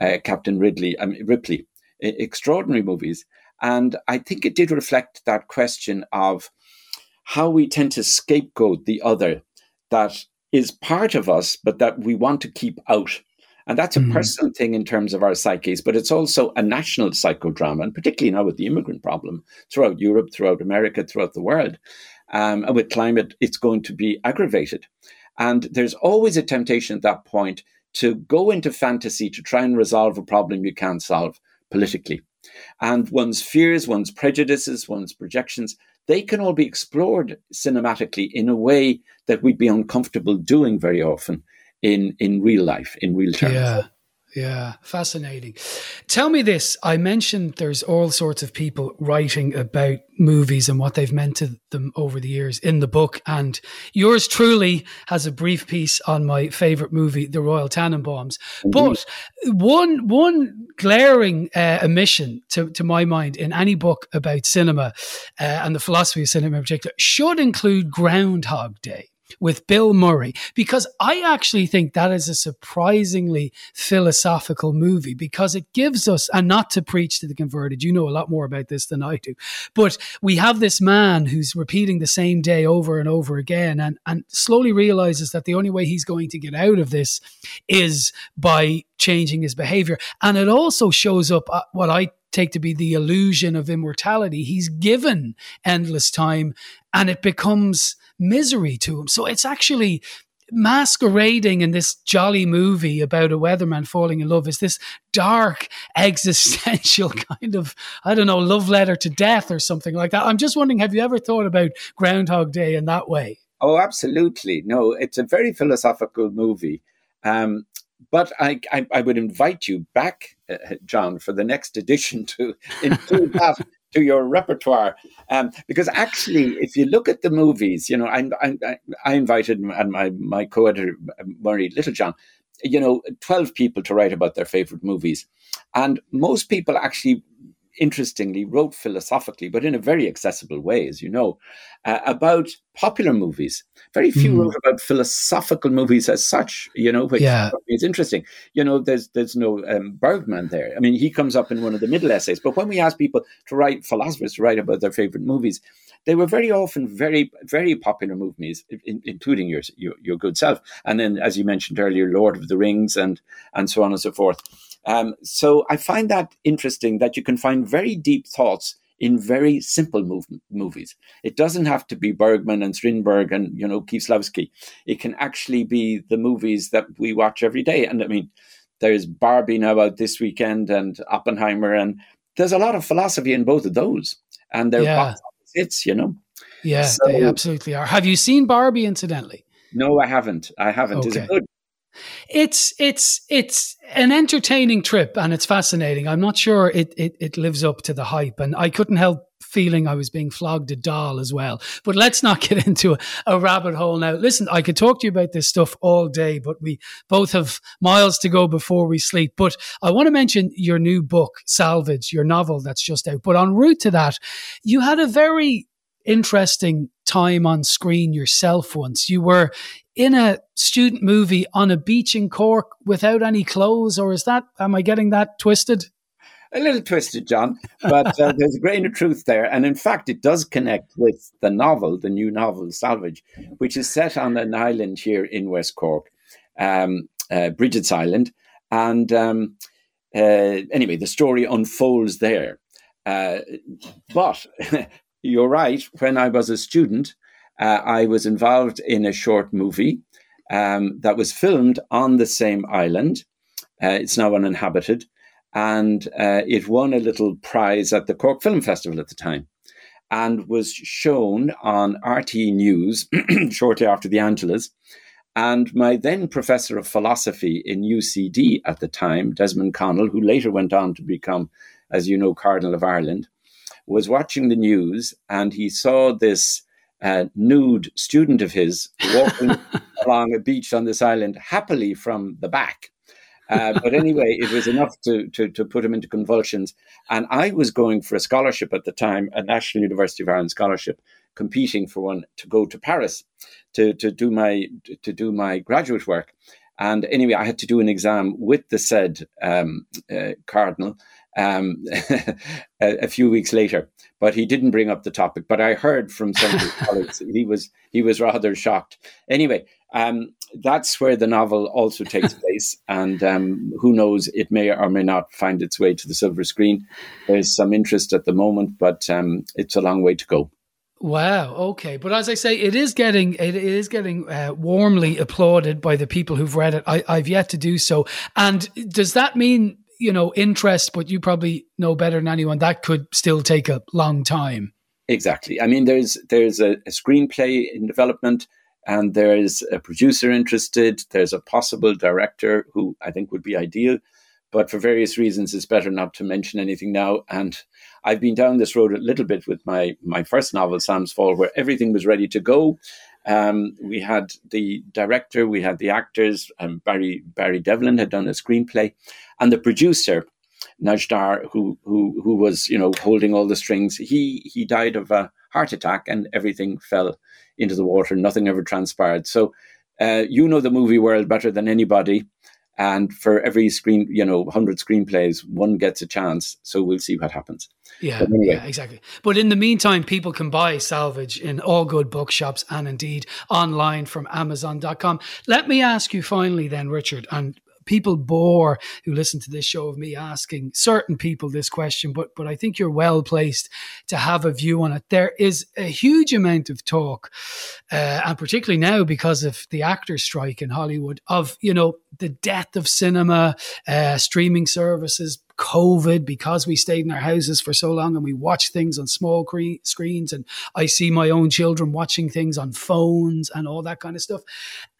[0.00, 1.66] uh, Captain Ridley, um, Ripley,
[2.00, 3.24] extraordinary movies.
[3.62, 6.50] And I think it did reflect that question of
[7.24, 9.42] how we tend to scapegoat the other
[9.90, 13.20] that is part of us, but that we want to keep out.
[13.66, 14.12] And that's a mm.
[14.12, 18.30] personal thing in terms of our psyches, but it's also a national psychodrama, and particularly
[18.30, 21.78] now with the immigrant problem throughout Europe, throughout America, throughout the world.
[22.32, 24.86] Um, and with climate, it's going to be aggravated.
[25.38, 27.62] And there's always a temptation at that point
[27.94, 32.22] to go into fantasy to try and resolve a problem you can't solve politically.
[32.80, 35.76] And one's fears, one's prejudices, one's projections,
[36.06, 41.02] they can all be explored cinematically in a way that we'd be uncomfortable doing very
[41.02, 41.42] often
[41.82, 43.54] in, in real life, in real terms.
[43.54, 43.82] Yeah.
[44.36, 45.54] Yeah, fascinating.
[46.08, 46.76] Tell me this.
[46.82, 51.58] I mentioned there's all sorts of people writing about movies and what they've meant to
[51.70, 53.22] them over the years in the book.
[53.26, 53.58] And
[53.94, 58.36] yours truly has a brief piece on my favorite movie, The Royal Tenenbaums.
[58.62, 58.70] Mm-hmm.
[58.72, 59.06] But
[59.54, 64.92] one one glaring uh, omission to, to my mind in any book about cinema
[65.40, 69.08] uh, and the philosophy of cinema in particular should include Groundhog Day
[69.40, 75.72] with Bill Murray because I actually think that is a surprisingly philosophical movie because it
[75.72, 78.68] gives us, and not to preach to the converted, you know a lot more about
[78.68, 79.34] this than I do,
[79.74, 83.98] but we have this man who's repeating the same day over and over again and,
[84.06, 87.20] and slowly realizes that the only way he's going to get out of this
[87.68, 89.98] is by changing his behavior.
[90.22, 94.44] And it also shows up what I take to be the illusion of immortality.
[94.44, 96.54] He's given endless time
[96.92, 99.08] and it becomes misery to him.
[99.08, 100.02] So it's actually
[100.52, 104.78] masquerading in this jolly movie about a weatherman falling in love is this
[105.12, 110.24] dark existential kind of i don't know love letter to death or something like that
[110.24, 114.62] i'm just wondering have you ever thought about groundhog day in that way oh absolutely
[114.64, 116.80] no it's a very philosophical movie
[117.24, 117.66] um,
[118.10, 122.54] but I, I, I, would invite you back, uh, John, for the next edition to
[122.82, 123.56] include that
[123.94, 124.96] to your repertoire.
[125.30, 129.58] Um, because actually, if you look at the movies, you know, I, I, I invited
[129.60, 130.96] and my, my co-editor,
[131.40, 132.14] Murray Littlejohn,
[132.62, 135.26] you know, 12 people to write about their favorite movies.
[135.74, 137.22] And most people actually
[137.78, 141.38] interestingly wrote philosophically, but in a very accessible way, as you know,
[141.84, 143.64] uh, about popular movies.
[143.94, 144.38] Very few mm.
[144.38, 147.50] wrote about philosophical movies as such, you know, which yeah.
[147.68, 148.24] is interesting.
[148.52, 150.72] You know, there's there's no um, Bergman there.
[150.76, 152.40] I mean, he comes up in one of the middle essays.
[152.40, 155.60] But when we ask people to write, philosophers to write about their favorite movies,
[156.04, 160.60] they were very often very very popular movies, in, including your, your your good self.
[160.84, 163.20] And then, as you mentioned earlier, Lord of the Rings and
[163.54, 164.42] and so on and so forth.
[164.86, 169.60] Um, so I find that interesting that you can find very deep thoughts in very
[169.60, 170.96] simple move- movies.
[171.22, 174.50] It doesn't have to be Bergman and Strindberg and you know Kieslowski.
[174.86, 177.86] It can actually be the movies that we watch every day.
[177.86, 178.30] And I mean,
[178.80, 182.00] there's Barbie now out this weekend and Oppenheimer, and
[182.36, 184.16] there's a lot of philosophy in both of those,
[184.52, 185.14] and they're yeah.
[185.54, 186.14] hits, you know.
[186.62, 187.86] Yeah, so, they absolutely are.
[187.86, 188.86] Have you seen Barbie?
[188.86, 190.50] Incidentally, no, I haven't.
[190.58, 190.98] I haven't.
[190.98, 191.08] Okay.
[191.08, 191.46] Is it good?
[192.28, 196.08] It's it's it's an entertaining trip and it's fascinating.
[196.08, 199.26] I'm not sure it, it it lives up to the hype, and I couldn't help
[199.42, 201.62] feeling I was being flogged a doll as well.
[201.84, 204.12] But let's not get into a, a, rabbit hole now.
[204.12, 206.78] Listen, I could talk to you about this stuff all day, but we
[207.08, 209.32] both have miles to go before we sleep.
[209.36, 213.22] But I want to mention your new book, Salvage, your novel that's just out.
[213.22, 214.18] But en route to that,
[214.62, 215.68] you had a very
[216.04, 219.08] interesting time on screen yourself once.
[219.08, 219.50] You were
[219.94, 224.44] in a student movie on a beach in Cork without any clothes, or is that,
[224.58, 225.86] am I getting that twisted?
[226.52, 229.44] a little twisted, John, but uh, there's a grain of truth there.
[229.44, 233.22] And in fact, it does connect with the novel, the new novel, Salvage,
[233.58, 236.10] which is set on an island here in West Cork,
[236.58, 238.32] um, uh, Bridget's Island.
[238.70, 239.56] And um,
[240.14, 242.58] uh, anyway, the story unfolds there.
[243.04, 243.40] Uh,
[244.14, 244.46] but
[245.26, 247.14] you're right, when I was a student,
[247.60, 250.00] uh, I was involved in a short movie
[250.50, 253.24] um, that was filmed on the same island.
[253.82, 255.04] Uh, it's now uninhabited
[255.54, 259.46] and uh, it won a little prize at the Cork Film Festival at the time
[260.10, 263.08] and was shown on RTE News
[263.50, 264.70] shortly after the Angelus.
[265.34, 270.50] And my then professor of philosophy in UCD at the time, Desmond Connell, who later
[270.50, 271.50] went on to become,
[271.90, 273.28] as you know, Cardinal of Ireland,
[273.86, 276.62] was watching the news and he saw this
[277.02, 279.52] uh, nude student of his walking
[280.06, 282.90] along a beach on this island happily from the back.
[283.48, 286.74] Uh, but anyway, it was enough to, to, to put him into convulsions.
[287.10, 290.50] And I was going for a scholarship at the time, a National University of Ireland
[290.50, 291.00] scholarship,
[291.36, 293.22] competing for one to go to Paris
[293.74, 294.66] to, to do my
[295.02, 296.32] to do my graduate work.
[296.78, 300.96] And anyway, I had to do an exam with the said um, uh, cardinal
[301.36, 302.34] um, a,
[302.80, 303.88] a, few weeks later,
[304.20, 305.44] but he didn't bring up the topic.
[305.48, 308.98] But I heard from some of his colleagues he was he was rather shocked.
[309.30, 314.70] Anyway, um, that's where the novel also takes place, and um, who knows, it may
[314.70, 316.86] or may not find its way to the silver screen.
[317.26, 320.50] There's some interest at the moment, but um, it's a long way to go.
[320.98, 321.54] Wow.
[321.54, 325.96] Okay, but as I say, it is getting it is getting uh, warmly applauded by
[325.96, 326.84] the people who've read it.
[326.86, 328.06] I, I've yet to do so.
[328.34, 330.92] And does that mean you know interest?
[330.92, 334.72] But you probably know better than anyone that could still take a long time.
[335.08, 335.60] Exactly.
[335.60, 338.48] I mean, there's there's a, a screenplay in development
[338.86, 341.02] and there's a producer interested.
[341.10, 343.98] There's a possible director who I think would be ideal,
[344.52, 347.22] but for various reasons, it's better not to mention anything now.
[347.28, 347.58] And
[348.04, 351.36] I've been down this road a little bit with my my first novel, Sam's Fall,
[351.36, 352.78] where everything was ready to go.
[353.26, 356.50] Um, we had the director, we had the actors.
[356.60, 358.94] Um, Barry Barry Devlin had done a screenplay,
[359.40, 360.26] and the producer.
[360.82, 365.10] Najdar, who who who was you know holding all the strings, he he died of
[365.10, 367.18] a heart attack, and everything fell
[367.58, 368.14] into the water.
[368.16, 369.26] Nothing ever transpired.
[369.26, 369.54] So
[370.00, 372.26] uh, you know the movie world better than anybody.
[372.78, 376.58] And for every screen, you know, 100 screenplays, one gets a chance.
[376.62, 377.68] So we'll see what happens.
[378.00, 378.46] Yeah, anyway.
[378.46, 379.00] yeah, exactly.
[379.22, 384.04] But in the meantime, people can buy Salvage in all good bookshops and indeed online
[384.04, 385.20] from Amazon.com.
[385.46, 389.88] Let me ask you finally, then, Richard, and people bore who listen to this show
[389.88, 393.70] of me asking certain people this question, but but I think you're well placed
[394.08, 395.04] to have a view on it.
[395.08, 397.30] There is a huge amount of talk,
[397.90, 402.28] uh, and particularly now because of the actor strike in Hollywood, of you know the
[402.28, 403.56] death of cinema,
[403.88, 408.32] uh, streaming services, COVID because we stayed in our houses for so long and we
[408.32, 410.32] watch things on small cre- screens.
[410.32, 414.22] And I see my own children watching things on phones and all that kind of
[414.22, 414.42] stuff.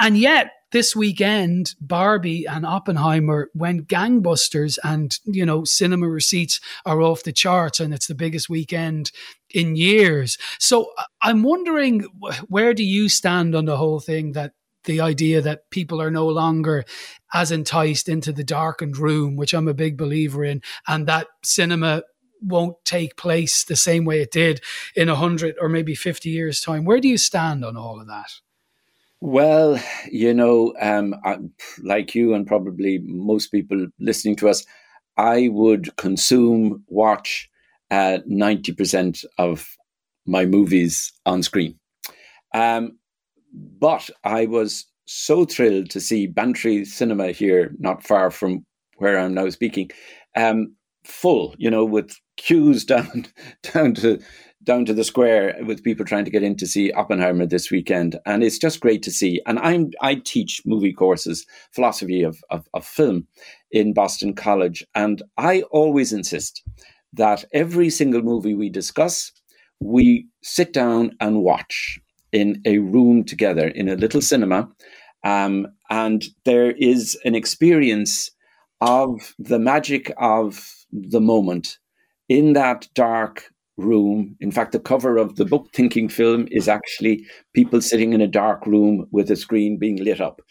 [0.01, 7.01] And yet, this weekend, Barbie and Oppenheimer went gangbusters, and you know, cinema receipts are
[7.01, 9.13] off the charts, and it's the biggest weekend
[9.51, 10.37] in years.
[10.59, 12.03] So uh, I'm wondering,
[12.49, 14.53] where do you stand on the whole thing that
[14.87, 16.85] the idea that people are no longer
[17.33, 22.03] as enticed into the darkened room, which I'm a big believer in, and that cinema
[22.43, 24.61] won't take place the same way it did
[24.95, 26.85] in 100 or maybe 50 years' time.
[26.85, 28.31] Where do you stand on all of that?
[29.21, 31.39] Well, you know, um, I,
[31.83, 34.65] like you and probably most people listening to us,
[35.17, 37.49] I would consume, watch
[37.91, 39.67] uh, 90% of
[40.27, 41.79] my movies on screen.
[42.53, 42.99] Um,
[43.53, 48.65] but I was so thrilled to see Bantry Cinema here, not far from
[48.99, 49.91] where I'm now speaking,
[50.37, 51.55] um, full.
[51.59, 53.27] You know, with queues down
[53.63, 54.21] down to
[54.65, 58.19] down to the square with people trying to get in to see Oppenheimer this weekend,
[58.27, 59.41] and it's just great to see.
[59.47, 63.27] And I'm I teach movie courses, philosophy of, of, of film,
[63.71, 66.63] in Boston College, and I always insist
[67.13, 69.33] that every single movie we discuss,
[69.81, 71.99] we sit down and watch
[72.33, 74.69] in a room together in a little cinema.
[75.25, 78.31] Um, and there is an experience
[78.81, 81.79] of the magic of the moment
[82.29, 84.37] in that dark room.
[84.41, 88.29] In fact, the cover of the book Thinking Film is actually people sitting in a
[88.29, 90.43] dark room with a screen being lit up.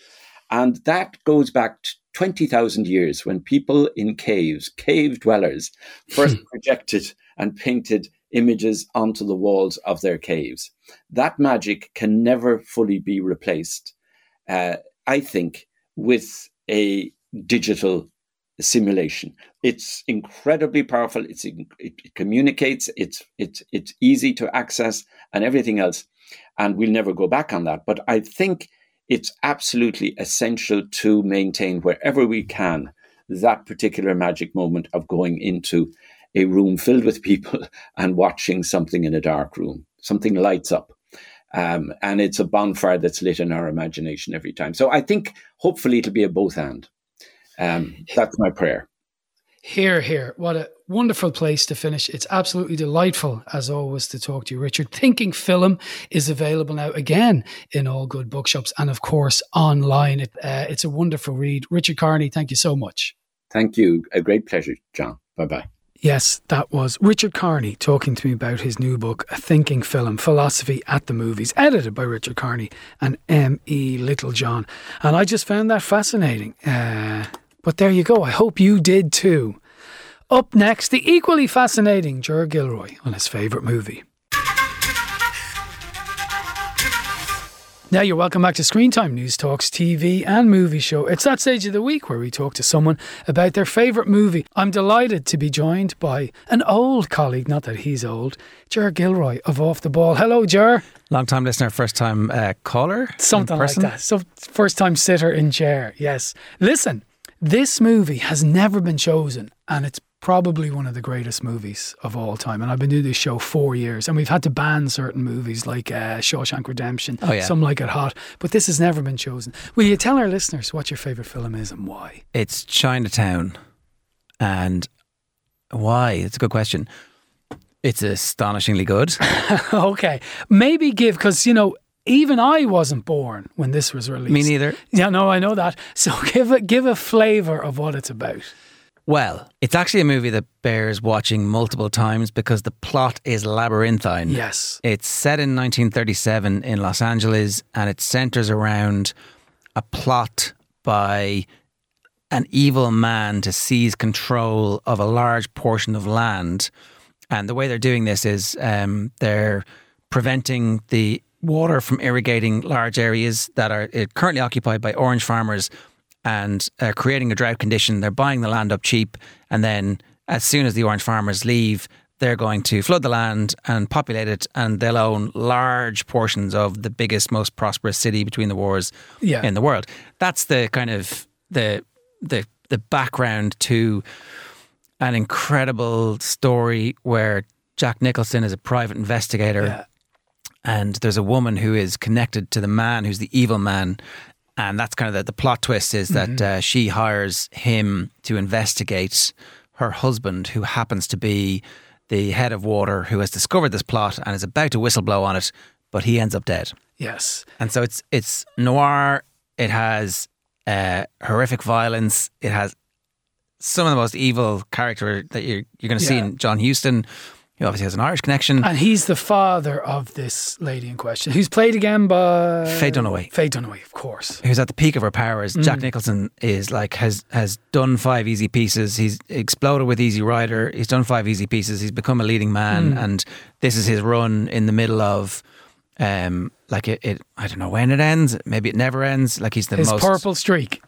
[0.51, 1.77] And that goes back
[2.13, 5.71] 20,000 years when people in caves, cave dwellers,
[6.09, 10.69] first projected and painted images onto the walls of their caves.
[11.09, 13.93] That magic can never fully be replaced,
[14.47, 14.75] uh,
[15.07, 17.11] I think, with a
[17.45, 18.09] digital
[18.59, 19.33] simulation.
[19.63, 21.25] It's incredibly powerful.
[21.25, 22.89] It's it, it communicates.
[22.95, 26.05] It's it's it's easy to access and everything else.
[26.57, 27.85] And we'll never go back on that.
[27.85, 28.69] But I think
[29.09, 32.91] it's absolutely essential to maintain wherever we can
[33.29, 35.91] that particular magic moment of going into
[36.35, 37.67] a room filled with people
[37.97, 39.85] and watching something in a dark room.
[40.01, 40.91] Something lights up.
[41.53, 44.73] Um, and it's a bonfire that's lit in our imagination every time.
[44.73, 46.87] So I think hopefully it'll be a both and.
[47.57, 48.89] Um, that's my prayer.
[49.63, 50.35] Here, here.
[50.37, 52.07] What a wonderful place to finish.
[52.09, 54.91] It's absolutely delightful, as always, to talk to you, Richard.
[54.91, 55.79] Thinking Film
[56.11, 60.19] is available now again in all good bookshops and, of course, online.
[60.19, 61.65] It, uh, it's a wonderful read.
[61.71, 63.15] Richard Kearney, thank you so much.
[63.49, 64.03] Thank you.
[64.11, 65.17] A great pleasure, John.
[65.35, 65.69] Bye bye.
[65.99, 70.17] Yes, that was Richard Kearney talking to me about his new book, A Thinking Film
[70.17, 72.69] Philosophy at the Movies, edited by Richard Kearney
[72.99, 73.97] and M.E.
[73.97, 74.67] Littlejohn.
[75.01, 76.53] And I just found that fascinating.
[76.65, 77.25] Uh,
[77.63, 78.23] but there you go.
[78.23, 79.59] I hope you did too.
[80.29, 84.03] Up next, the equally fascinating Ger Gilroy on his favourite movie.
[87.95, 91.05] Now you're welcome back to Screentime News Talks TV and movie show.
[91.05, 94.45] It's that stage of the week where we talk to someone about their favourite movie.
[94.53, 98.35] I'm delighted to be joined by an old colleague, not that he's old,
[98.69, 100.15] Ger Gilroy of Off the Ball.
[100.15, 100.83] Hello, Ger.
[101.09, 103.07] Long time listener, first time uh, caller.
[103.17, 104.01] Something like that.
[104.01, 105.93] So first time sitter in chair.
[105.95, 106.33] Yes.
[106.59, 107.01] Listen,
[107.39, 112.17] this movie has never been chosen, and it's probably one of the greatest movies of
[112.17, 112.59] all time.
[112.59, 115.67] And I've been doing this show four years, and we've had to ban certain movies
[115.67, 117.43] like uh, Shawshank Redemption, oh, yeah.
[117.43, 119.53] some like it hot, but this has never been chosen.
[119.75, 122.23] Will you tell our listeners what your favourite film is and why?
[122.33, 123.55] It's Chinatown.
[124.39, 124.89] And
[125.69, 126.13] why?
[126.13, 126.89] It's a good question.
[127.83, 129.15] It's astonishingly good.
[129.73, 130.21] okay.
[130.49, 131.75] Maybe give, because, you know,
[132.07, 134.33] even I wasn't born when this was released.
[134.33, 134.73] Me neither.
[134.89, 135.77] Yeah, no, I know that.
[135.93, 138.41] So give a, give a flavour of what it's about.
[139.07, 144.29] Well, it's actually a movie that bears watching multiple times because the plot is labyrinthine.
[144.29, 144.81] Yes.
[144.83, 149.13] It's set in 1937 in Los Angeles and it centers around
[149.75, 150.53] a plot
[150.83, 151.45] by
[152.31, 156.71] an evil man to seize control of a large portion of land.
[157.29, 159.63] And the way they're doing this is um, they're
[160.09, 165.69] preventing the water from irrigating large areas that are uh, currently occupied by orange farmers
[166.25, 168.01] and uh, creating a drought condition.
[168.01, 169.17] They're buying the land up cheap,
[169.49, 171.87] and then as soon as the orange farmers leave,
[172.19, 176.81] they're going to flood the land and populate it, and they'll own large portions of
[176.81, 179.45] the biggest, most prosperous city between the wars yeah.
[179.45, 179.85] in the world.
[180.19, 181.83] That's the kind of the
[182.21, 184.03] the the background to
[184.99, 187.43] an incredible story where
[187.77, 189.65] Jack Nicholson is a private investigator.
[189.65, 189.85] Yeah.
[190.63, 193.97] And there's a woman who is connected to the man who's the evil man,
[194.57, 196.57] and that's kind of the, the plot twist is that Mm-hmm.
[196.57, 199.33] uh, she hires him to investigate
[199.73, 201.61] her husband, who happens to be
[202.09, 205.35] the head of water, who has discovered this plot and is about to whistleblow on
[205.35, 205.51] it,
[205.91, 206.71] but he ends up dead.
[206.97, 207.45] Yes.
[207.59, 209.23] And so it's it's noir.
[209.57, 210.29] It has
[210.67, 212.29] uh, horrific violence.
[212.41, 212.75] It has
[213.59, 217.05] some of the most evil character that you're you're going to see in John Huston.
[217.57, 218.65] He obviously has an Irish connection.
[218.65, 223.31] And he's the father of this lady in question, who's played again by Faye Dunaway.
[223.31, 224.41] Faye Dunaway, of course.
[224.41, 225.55] who's at the peak of her powers.
[225.55, 225.63] Mm.
[225.63, 228.97] Jack Nicholson is like has has done five easy pieces.
[228.97, 230.69] He's exploded with Easy Rider.
[230.75, 231.79] He's done five easy pieces.
[231.79, 232.97] He's become a leading man, Mm.
[233.03, 233.25] and
[233.61, 235.41] this is his run in the middle of.
[235.97, 238.37] Um, like it, it, I don't know when it ends.
[238.45, 239.39] Maybe it never ends.
[239.39, 240.01] Like he's the His most.
[240.03, 240.81] purple streak.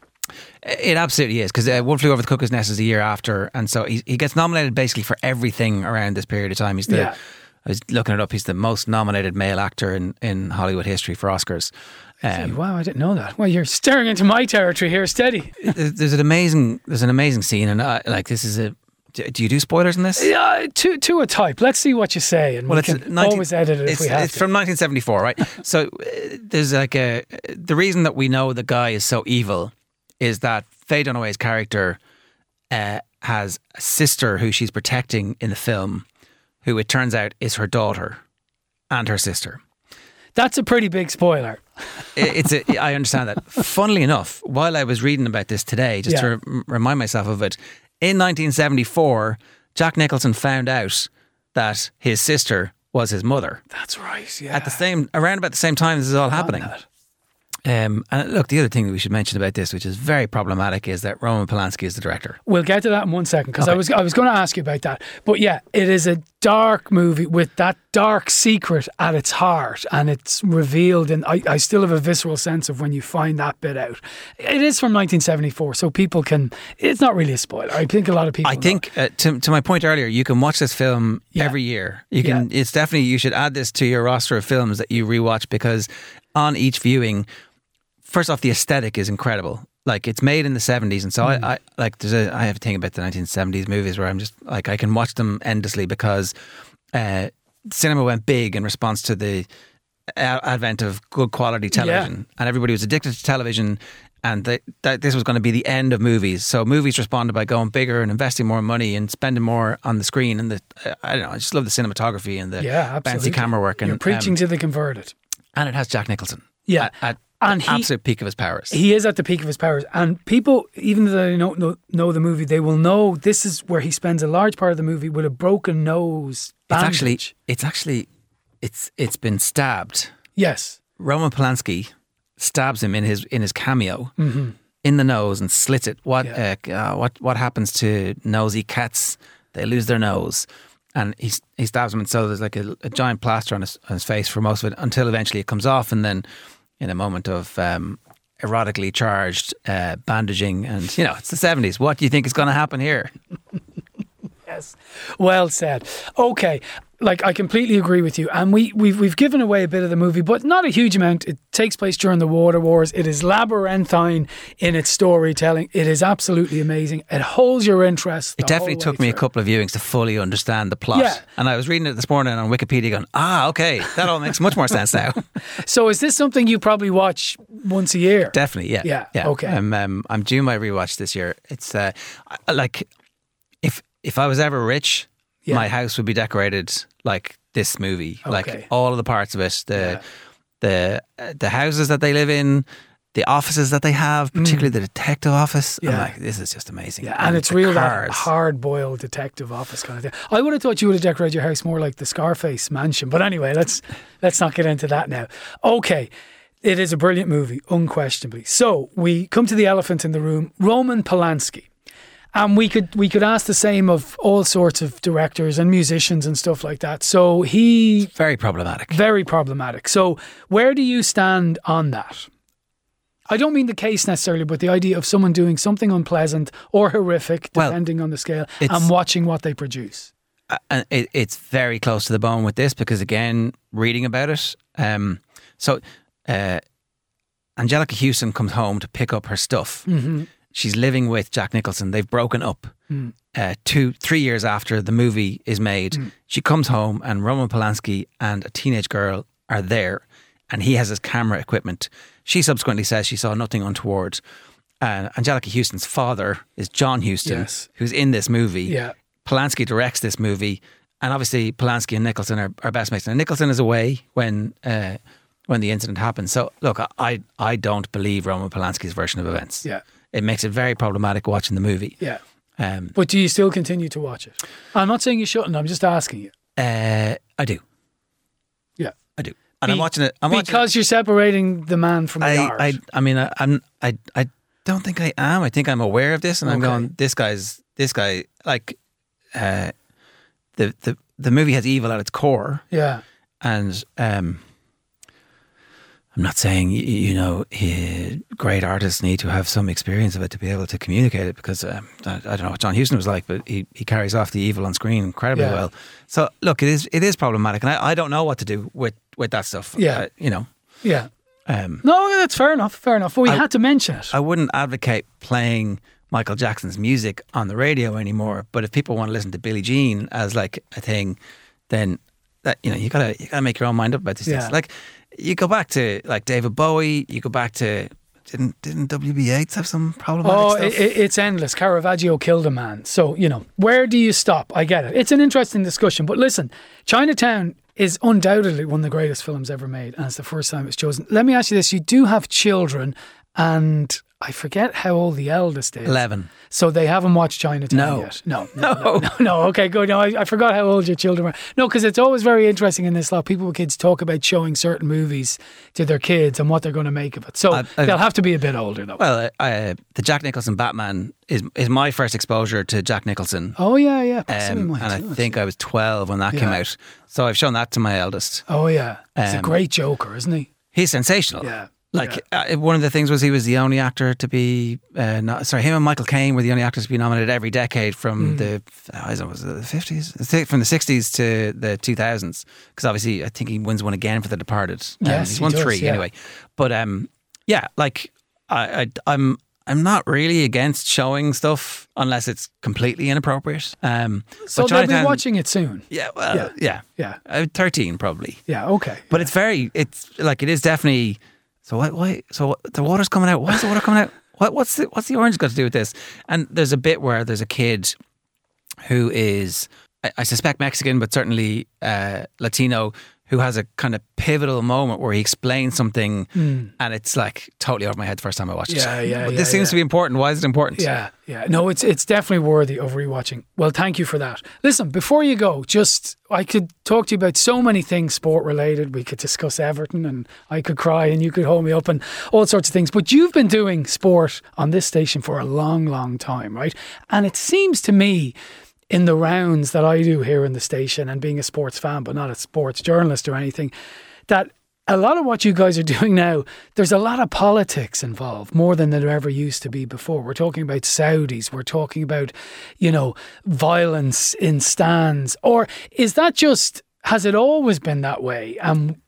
[0.64, 3.50] It absolutely is because uh, One Flew Over the Cuckoo's Nest is a year after,
[3.54, 6.78] and so he he gets nominated basically for everything around this period of time.
[6.78, 6.98] He's the.
[6.98, 7.16] Yeah.
[7.66, 8.32] I was looking it up.
[8.32, 11.74] He's the most nominated male actor in, in Hollywood history for Oscars.
[12.24, 13.38] Um, wow, I didn't know that.
[13.38, 15.52] Well, you're staring into my territory here, steady.
[15.64, 18.74] there's an amazing there's an amazing scene and uh, like this is a
[19.14, 21.60] do you do spoilers in this Yeah, to to a type.
[21.60, 24.24] Let's see what you say, and we can 19 always edit it if we have
[24.24, 24.40] it's to.
[24.40, 28.90] from 1974 right so uh, there's like a the reason that we know the guy
[28.92, 29.72] is so evil
[30.20, 32.00] is that Faye Dunaway's character
[32.72, 36.06] uh, has a sister who she's protecting in the film
[36.64, 38.18] who it turns out is her daughter
[38.92, 39.62] and her sister
[40.36, 41.60] That's a pretty big spoiler.
[42.16, 43.44] It- it's a, I understand that.
[43.52, 47.42] Funnily enough, while I was reading about this today, just to re- remind myself of
[47.42, 47.56] it,
[48.02, 49.38] in 1974,
[49.76, 51.08] Jack Nicholson found out
[51.56, 53.62] that his sister was his mother.
[53.70, 54.42] That's right.
[54.42, 54.56] Yeah.
[54.56, 56.62] At the same, around about the same time, this is all happening.
[56.62, 56.86] that.
[57.68, 60.26] Um, and look, the other thing that we should mention about this, which is very
[60.26, 62.40] problematic, is that Roman Polanski is the director.
[62.46, 64.56] We'll get to that in one second because I was I was going to ask
[64.56, 65.02] you about that.
[65.26, 70.08] But yeah, it is a dark movie with that dark secret at its heart and
[70.08, 73.60] it's revealed and I, I still have a visceral sense of when you find that
[73.60, 74.00] bit out
[74.38, 78.14] it is from 1974 so people can it's not really a spoiler I think a
[78.14, 78.62] lot of people I know.
[78.62, 81.46] think uh, to, to my point earlier, you can watch this film Yeah.
[81.46, 82.06] every year.
[82.12, 82.50] You can.
[82.52, 85.90] It's definitely you should add this to your roster of films that you rewatch because
[86.36, 87.26] on each viewing,
[88.08, 89.62] first off, the aesthetic is incredible.
[89.86, 91.44] Like it's made in the seventies, and so Mm.
[91.44, 94.08] I, I like there's a I have a thing about the nineteen seventies movies where
[94.08, 96.34] I'm just like I can watch them endlessly because
[96.94, 97.30] uh,
[97.72, 99.46] cinema went big in response to the
[100.16, 103.80] advent of good quality television, and everybody was addicted to television.
[104.24, 106.46] And they, that this was going to be the end of movies.
[106.46, 110.04] So movies responded by going bigger and investing more money and spending more on the
[110.04, 110.40] screen.
[110.40, 110.60] And the
[111.04, 113.82] I don't know, I just love the cinematography and the yeah absolutely fancy camera work.
[113.82, 115.14] And you're preaching um, to the converted
[115.56, 116.42] and it has Jack Nicholson.
[116.66, 116.86] Yeah.
[116.86, 118.72] at, at And he- absolute peak of his powers.
[118.72, 121.76] he is at the peak of his powers and people even though they don't know,
[121.92, 124.78] know the movie they will know this is where he spends a large part of
[124.78, 128.08] the movie with a broken nose it's actually it's actually
[128.62, 130.10] it's it's been stabbed.
[130.36, 131.92] yes Roman Polanski
[132.38, 134.12] stabs him in his in his cameo
[134.84, 135.98] in the nose and slits it.
[136.04, 136.56] What Yeah.
[136.68, 139.18] uh, uh, what what happens to nosy cats?
[139.54, 140.48] They lose their nose,
[140.96, 143.78] and he he stabs him, and so there's like a, a giant plaster on his
[143.90, 146.24] on his face for most of it until eventually it comes off, and then
[146.80, 148.00] in a moment of um,
[148.42, 151.80] erotically charged uh, bandaging, and you know it's the seventies.
[151.80, 153.12] What do you think is going to happen here?
[154.48, 154.78] Yes.
[155.20, 155.88] Well said.
[156.18, 156.62] Okay.
[157.00, 158.28] Like I completely agree with you.
[158.30, 160.96] And we, we've we've given away a bit of the movie, but not a huge
[160.96, 161.26] amount.
[161.26, 162.92] It takes place during the water wars.
[162.94, 164.28] It is labyrinthine
[164.58, 165.70] in its storytelling.
[165.74, 167.04] It is absolutely amazing.
[167.12, 168.36] It holds your interest.
[168.40, 171.00] It definitely took me a couple of viewings to fully understand the plot.
[171.00, 171.18] Yeah.
[171.38, 174.40] And I was reading it this morning on Wikipedia going, ah, okay, that all makes
[174.40, 175.14] much more sense now.
[175.66, 178.30] So is this something you probably watch once a year?
[178.34, 178.82] Definitely, yeah.
[178.86, 179.28] Yeah, yeah.
[179.28, 179.48] okay.
[179.48, 181.36] I'm, um, I'm due my rewatch this year.
[181.50, 181.92] It's uh,
[182.48, 182.88] like,
[183.62, 185.08] if if I was ever rich,
[185.48, 185.56] Yeah.
[185.56, 186.72] my house would be decorated
[187.04, 188.20] like this movie.
[188.26, 188.32] Okay.
[188.32, 190.02] Like all of the parts of it, the Yeah.
[190.62, 192.66] the uh, the houses that they live in,
[193.14, 195.80] the offices that they have, particularly the detective office.
[195.82, 195.92] I'm Mm.
[195.92, 196.02] Yeah.
[196.04, 197.06] like, this is just amazing.
[197.06, 200.12] Yeah, and it's the real that hard boiled detective office kind of thing.
[200.30, 203.10] I would have thought you would have decorated your house more like the Scarface mansion.
[203.10, 203.82] But anyway, let's
[204.22, 205.28] let's not get into that now.
[205.64, 206.10] Okay.
[206.64, 208.44] It is a brilliant movie, unquestionably.
[208.44, 211.66] So we come to the elephant in the room, Roman Polanski.
[212.38, 216.26] And we could we could ask the same of all sorts of directors and musicians
[216.28, 217.04] and stuff like that.
[217.04, 218.94] So he Very problematic.
[218.94, 219.90] very problematic.
[219.90, 220.18] So
[220.48, 222.28] where do you stand on that?
[223.30, 226.92] I don't mean the case necessarily, but the idea of someone doing something unpleasant or
[226.92, 230.14] horrific, Well, depending on the scale, it's- and watching what they produce.
[230.50, 234.30] Uh, and it, it's very close to the bone with this because again, reading about
[234.30, 234.56] it.
[234.78, 235.20] Um,
[235.58, 235.82] so,
[236.30, 236.60] uh,
[237.58, 239.84] Anjelica Huston comes home to pick up her stuff.
[239.86, 240.24] Mm-hmm.
[240.58, 241.92] She's living with Jack Nicholson.
[241.92, 242.66] They've broken up.
[242.92, 243.14] Mm.
[243.36, 245.96] Uh, two, three years after the movie is made,
[246.26, 250.02] she comes home and Roman Polanski and a teenage girl are there,
[250.50, 251.90] and he has his camera equipment.
[252.24, 254.20] She subsequently says she saw nothing untoward.
[254.82, 257.70] And Anjelica Huston's father is John Huston, Yes.
[257.76, 258.64] who's in this movie.
[258.64, 258.94] Yeah.
[259.28, 260.60] Polanski directs this movie,
[261.02, 263.08] and obviously Polanski and Nicholson are, are best mates.
[263.08, 264.98] And Nicholson is away when uh,
[265.46, 266.32] when the incident happens.
[266.32, 269.64] So look, I I don't believe Roman Polanski's version of events.
[269.66, 269.82] Yeah.
[270.18, 271.96] It makes it very problematic watching the movie.
[272.00, 272.18] Yeah.
[272.60, 274.34] Um, But do you still continue to watch it?
[274.74, 275.56] I'm not saying you shouldn't.
[275.56, 276.32] I'm just asking you.
[276.58, 277.60] uh, I do,
[278.78, 278.92] Yeah.
[279.18, 280.14] I do, and I'm watching it.
[280.22, 282.62] I'm watching because you're separating the man from the I, art.
[282.62, 284.28] I, I mean, I, I'm, I, I
[284.66, 285.44] don't think I am.
[285.44, 286.96] I think I'm aware of this, and I'm going.
[286.98, 288.78] This guy's, this guy, like,
[289.36, 289.72] uh,
[290.56, 293.02] the the the movie has evil at its core, yeah.
[293.42, 294.40] and um,
[296.18, 297.46] I'm not saying you know
[298.38, 301.36] great artists need to have some experience of it to be able to communicate it
[301.36, 304.16] because um, I, I don't know what John Huston was like, but he, he carries
[304.16, 305.54] off the evil on screen incredibly Yeah.
[305.54, 305.72] well.
[306.08, 308.72] So look, it is it is problematic, and I, I don't know what to do
[308.74, 309.76] with with that stuff.
[309.78, 310.00] Yeah.
[310.00, 310.48] Uh, you know.
[310.84, 311.10] Yeah.
[311.48, 312.74] Um, No, that's fair enough.
[312.76, 313.14] Fair enough.
[313.16, 314.10] But we I- had to mention it.
[314.14, 315.80] I wouldn't advocate playing
[316.12, 318.46] Michael Jackson's music on the radio anymore.
[318.52, 321.18] But if people want to listen to Billie Jean as like a thing,
[321.70, 322.00] then
[322.44, 324.40] that you know you gotta you gotta make your own mind up about these Yeah.
[324.42, 324.52] things.
[324.52, 324.72] Like
[325.18, 327.90] you go back to like David Bowie, you go back to
[328.26, 330.80] didn't didn't WB Yeats have some problematic Oh, stuff?
[330.80, 331.56] it- it's endless.
[331.56, 332.84] Caravaggio killed a man.
[332.86, 334.52] So, you know, where do you stop?
[334.56, 334.96] I get it.
[334.98, 336.06] It's an interesting discussion.
[336.06, 336.52] But listen,
[336.86, 339.94] Chinatown is undoubtedly one of the greatest films ever made.
[339.96, 341.06] And it's the first time it's chosen.
[341.10, 342.96] Let me ask you this you do have children.
[343.38, 345.88] And I forget how old the eldest is.
[345.88, 346.30] 11.
[346.50, 348.00] So they haven't watched Chinatown No.
[348.00, 348.22] yet.
[348.26, 349.42] No, no, no, no, no.
[349.50, 349.90] Okay, good.
[349.90, 351.34] No, I, I forgot how old your children were.
[351.56, 353.26] No, because it's always very interesting in this lot.
[353.26, 355.38] People with kids talk about showing certain movies
[355.76, 357.38] to their kids and what they're going to make of it.
[357.38, 358.96] So I- I- they'll have to be a bit older, though.
[359.00, 363.54] Well, I, I, the Jack Nicholson Batman is is my first exposure to Jack Nicholson.
[363.60, 364.24] oh yeah, yeah.
[364.28, 366.76] Um, and I think I was 12 when that came out.
[367.06, 368.44] So I've shown that to my eldest.
[368.50, 370.54] Oh yeah, he's a um, great Joker, isn't he?
[370.72, 371.44] He's sensational.
[371.46, 371.68] Yeah,
[371.98, 375.22] Like uh, one of the things was he was the only actor to be uh,
[375.22, 377.96] not, sorry him and Michael Caine were the only actors to be nominated every decade
[377.96, 378.38] from Mm.
[378.38, 378.62] the
[378.94, 380.12] I don't know, was it the fifties
[380.48, 384.22] from the sixties to the two thousands because obviously I think he wins one again
[384.22, 384.82] for The Departed.
[385.02, 385.90] Um, Yes, he's he won does, three yeah.
[385.90, 386.12] anyway.
[386.56, 387.10] But um,
[387.48, 388.12] yeah, like
[388.50, 389.38] I, I I'm.
[389.70, 393.76] I'm not really against showing stuff unless it's completely inappropriate.
[393.84, 395.82] Um, So they'll be watching it soon.
[395.90, 396.50] Yeah, well, Yeah.
[396.58, 398.38] yeah, Yeah, Uh, thirteen probably.
[398.46, 398.66] yeah.
[398.70, 398.98] Okay.
[399.10, 401.18] But it's very, it's like it is definitely.
[401.68, 401.90] So why?
[401.90, 402.24] Why?
[402.32, 403.42] So what, the water's coming out.
[403.42, 404.14] Why is the water coming out?
[404.36, 405.94] What, what's the What's the orange got to do with this?
[406.30, 407.94] And there's a bit where there's a kid
[408.88, 409.68] who is,
[410.02, 412.94] I, I suspect Mexican, but certainly uh, Latino,
[413.28, 416.68] who has a kind of pivotal moment where he explains something, hmm.
[416.80, 418.74] and it's like totally over my head the first time I watched.
[418.74, 419.10] Yeah, it.
[419.10, 419.72] yeah, But yeah, this seems yeah.
[419.72, 420.20] to be important.
[420.20, 420.82] Why is it important?
[420.82, 421.46] Yeah, yeah.
[421.50, 423.44] No, it's it's definitely worthy of rewatching.
[423.58, 424.42] Well, thank you for that.
[424.64, 428.44] Listen, before you go, just I could talk to you about so many things sport
[428.44, 428.96] related.
[428.96, 432.02] We could discuss Everton and I could cry and you could hold me up and
[432.32, 432.92] all sorts of things.
[432.92, 436.76] But you've been doing sport on this station for a long, long time, right?
[437.10, 438.34] And it seems to me
[438.90, 442.04] in the rounds that I do here in the station and being a sports fan,
[442.04, 443.72] but not a sports journalist or anything,
[444.28, 444.52] that
[444.88, 446.44] a lot of what you guys are doing now,
[446.76, 450.22] there's a lot of politics involved, more than there ever used to be before.
[450.22, 452.32] We're talking about Saudis, we're talking about,
[452.78, 453.16] you know,
[453.46, 455.36] violence in stands.
[455.44, 458.58] Or is that just, has it always been that way?
[458.60, 459.02] Um,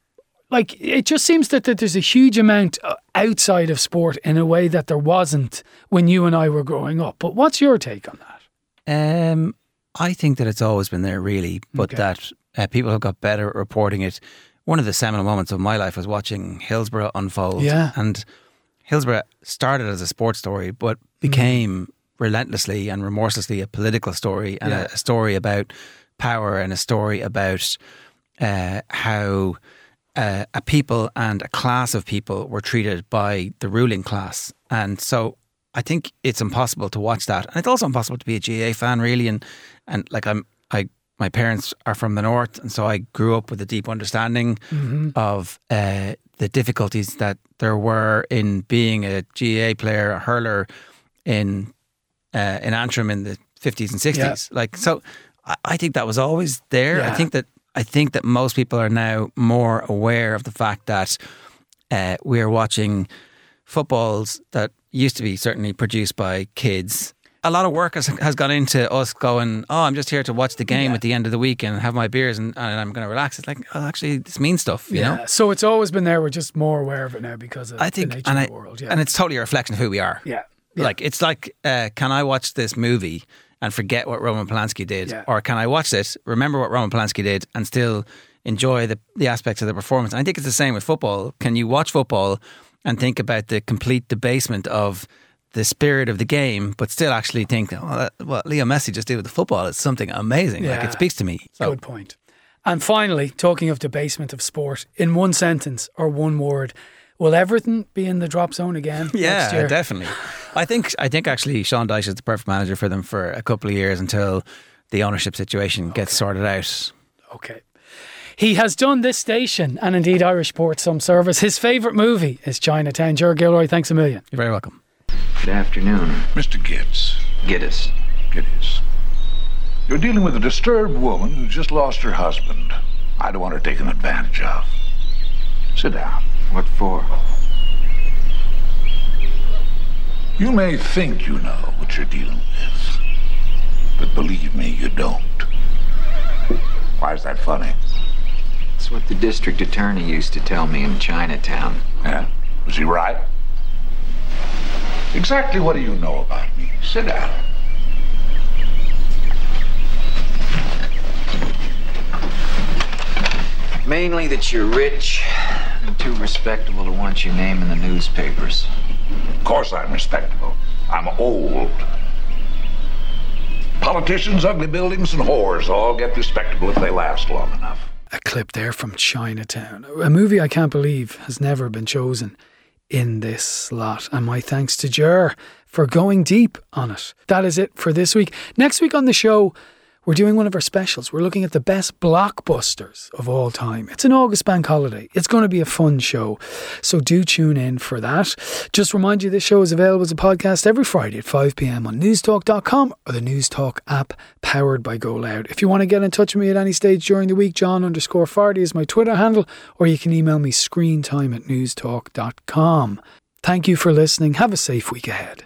[0.51, 4.35] like, it just seems that, that there's a huge amount uh, outside of sport in
[4.35, 7.17] a way that there wasn't when you and I were growing up.
[7.19, 9.31] But what's your take on that?
[9.31, 9.55] Um,
[9.97, 11.97] I think that it's always been there, really, but Okay.
[11.97, 14.19] that uh, people have got better at reporting it.
[14.65, 17.63] One of the seminal moments of my life was watching Hillsborough unfold.
[17.63, 17.91] Yeah.
[17.95, 18.23] And
[18.83, 21.87] Hillsborough started as a sports story, but became
[22.19, 24.81] relentlessly and remorselessly a political story and Yeah.
[24.81, 25.73] a, a story about
[26.17, 27.77] power and a story about
[28.39, 29.55] uh, how
[30.15, 34.53] uh, a people and a class of people were treated by the ruling class.
[34.69, 35.37] And so
[35.73, 37.45] I think it's impossible to watch that.
[37.47, 39.27] And it's also impossible to be a GA fan, really.
[39.27, 39.45] And,
[39.87, 40.89] and like, I'm, I,
[41.19, 44.57] my parents are from the north, and so I grew up with a deep understanding
[45.15, 50.65] of uh, the difficulties that there were in being a GA player, a hurler
[51.25, 51.73] in
[52.33, 54.49] uh, in Antrim in the fifties and sixties.
[54.51, 55.01] Like so,
[55.45, 56.99] I, I think that was always there.
[56.99, 57.11] Yeah.
[57.11, 57.45] I think that
[57.75, 61.17] I think that most people are now more aware of the fact that
[61.91, 63.07] uh, we are watching
[63.69, 67.13] footballs that used to be certainly produced by kids.
[67.43, 70.33] A lot of work has, has gone into us going, oh, I'm just here to
[70.33, 72.79] watch the game at the end of the week and have my beers and, and
[72.81, 73.39] I'm going to relax.
[73.39, 75.23] It's like, oh, actually, this means stuff, you know?
[75.25, 76.19] So it's always been there.
[76.21, 78.43] We're just more aware of it now because of I think, the nature and, of
[78.43, 78.81] I, the world.
[78.81, 78.89] Yeah.
[78.91, 80.21] and it's totally a reflection of who we are.
[80.25, 80.43] yeah.
[80.75, 80.83] yeah.
[80.83, 83.23] Like it's like, uh, can I watch this movie
[83.61, 85.23] and forget what Roman Polanski did, Yeah.
[85.27, 88.05] or can I watch this, remember what Roman Polanski did, and still
[88.43, 90.11] enjoy the the aspects of the performance?
[90.13, 91.33] And I think it's the same with football.
[91.39, 92.39] Can you watch football
[92.85, 95.07] and think about the complete debasement of
[95.53, 99.07] the spirit of the game, but still actually think, oh, that, what Leo Messi just
[99.07, 100.63] did with the football is something amazing.
[100.63, 100.87] Like Yeah.
[100.87, 101.39] it speaks to me.
[101.53, 102.17] So Good point.
[102.65, 106.73] And finally, talking of debasement of sport, in one sentence or one word,
[107.17, 109.15] will Everton be in the drop zone again next
[109.53, 110.07] Yeah, definitely.
[110.55, 113.41] I think I think actually Sean Dyche is the perfect manager for them for a
[113.41, 114.43] couple of years until
[114.91, 116.91] the ownership situation gets sorted out.
[117.35, 117.61] Okay.
[118.39, 121.39] He has done this station and indeed Irish Sport some service.
[121.39, 123.17] His favourite movie is Chinatown.
[123.17, 124.23] Ger Gilroy, thanks a million.
[124.31, 124.81] You're very welcome.
[125.41, 126.09] Good afternoon.
[126.35, 126.53] Mr.
[126.63, 127.91] Gibbs, Gittes.
[128.33, 128.79] it is.
[129.89, 132.71] You're dealing with a disturbed woman who just lost her husband.
[133.19, 134.65] I don't want her taken advantage of.
[135.75, 136.23] Sit down.
[136.53, 137.03] What for?
[140.37, 142.99] You may think you know what you're dealing with,
[143.99, 145.43] but believe me, you don't.
[146.99, 147.73] Why is that funny?
[148.89, 151.79] It's what the district attorney used to tell me in Chinatown.
[152.03, 152.25] Yeah?
[152.65, 153.17] Was he right?
[155.13, 156.71] Exactly what do you know about me?
[156.81, 157.29] Sit down.
[163.87, 165.23] Mainly that you're rich
[165.85, 168.65] and too respectable to want your name in the newspapers.
[169.37, 170.55] Of course I'm respectable.
[170.89, 171.69] I'm old.
[173.81, 177.88] Politicians, ugly buildings, and whores all get respectable if they last long enough.
[178.11, 182.35] A clip there from Chinatown, a movie I can't believe has never been chosen
[182.89, 184.09] in this slot.
[184.11, 185.35] And my thanks to Ger
[185.67, 187.13] for going deep on it.
[187.27, 188.33] That is it for this week.
[188.57, 189.53] Next week on the show,
[190.09, 191.13] we're doing one of our specials.
[191.13, 193.89] We're looking at the best blockbusters of all time.
[193.91, 195.07] It's an August bank holiday.
[195.13, 196.39] It's going to be a fun show.
[196.81, 198.33] So do tune in for that.
[198.73, 201.85] Just remind you this show is available as a podcast every Friday at 5 p.m.
[201.85, 205.45] on newstalk.com or the Newstalk app powered by Go Loud.
[205.51, 207.53] If you want to get in touch with me at any stage during the week,
[207.53, 209.47] John underscore Fardy is my Twitter handle,
[209.77, 212.99] or you can email me screentime at newstalk.com.
[213.43, 214.33] Thank you for listening.
[214.33, 215.45] Have a safe week ahead.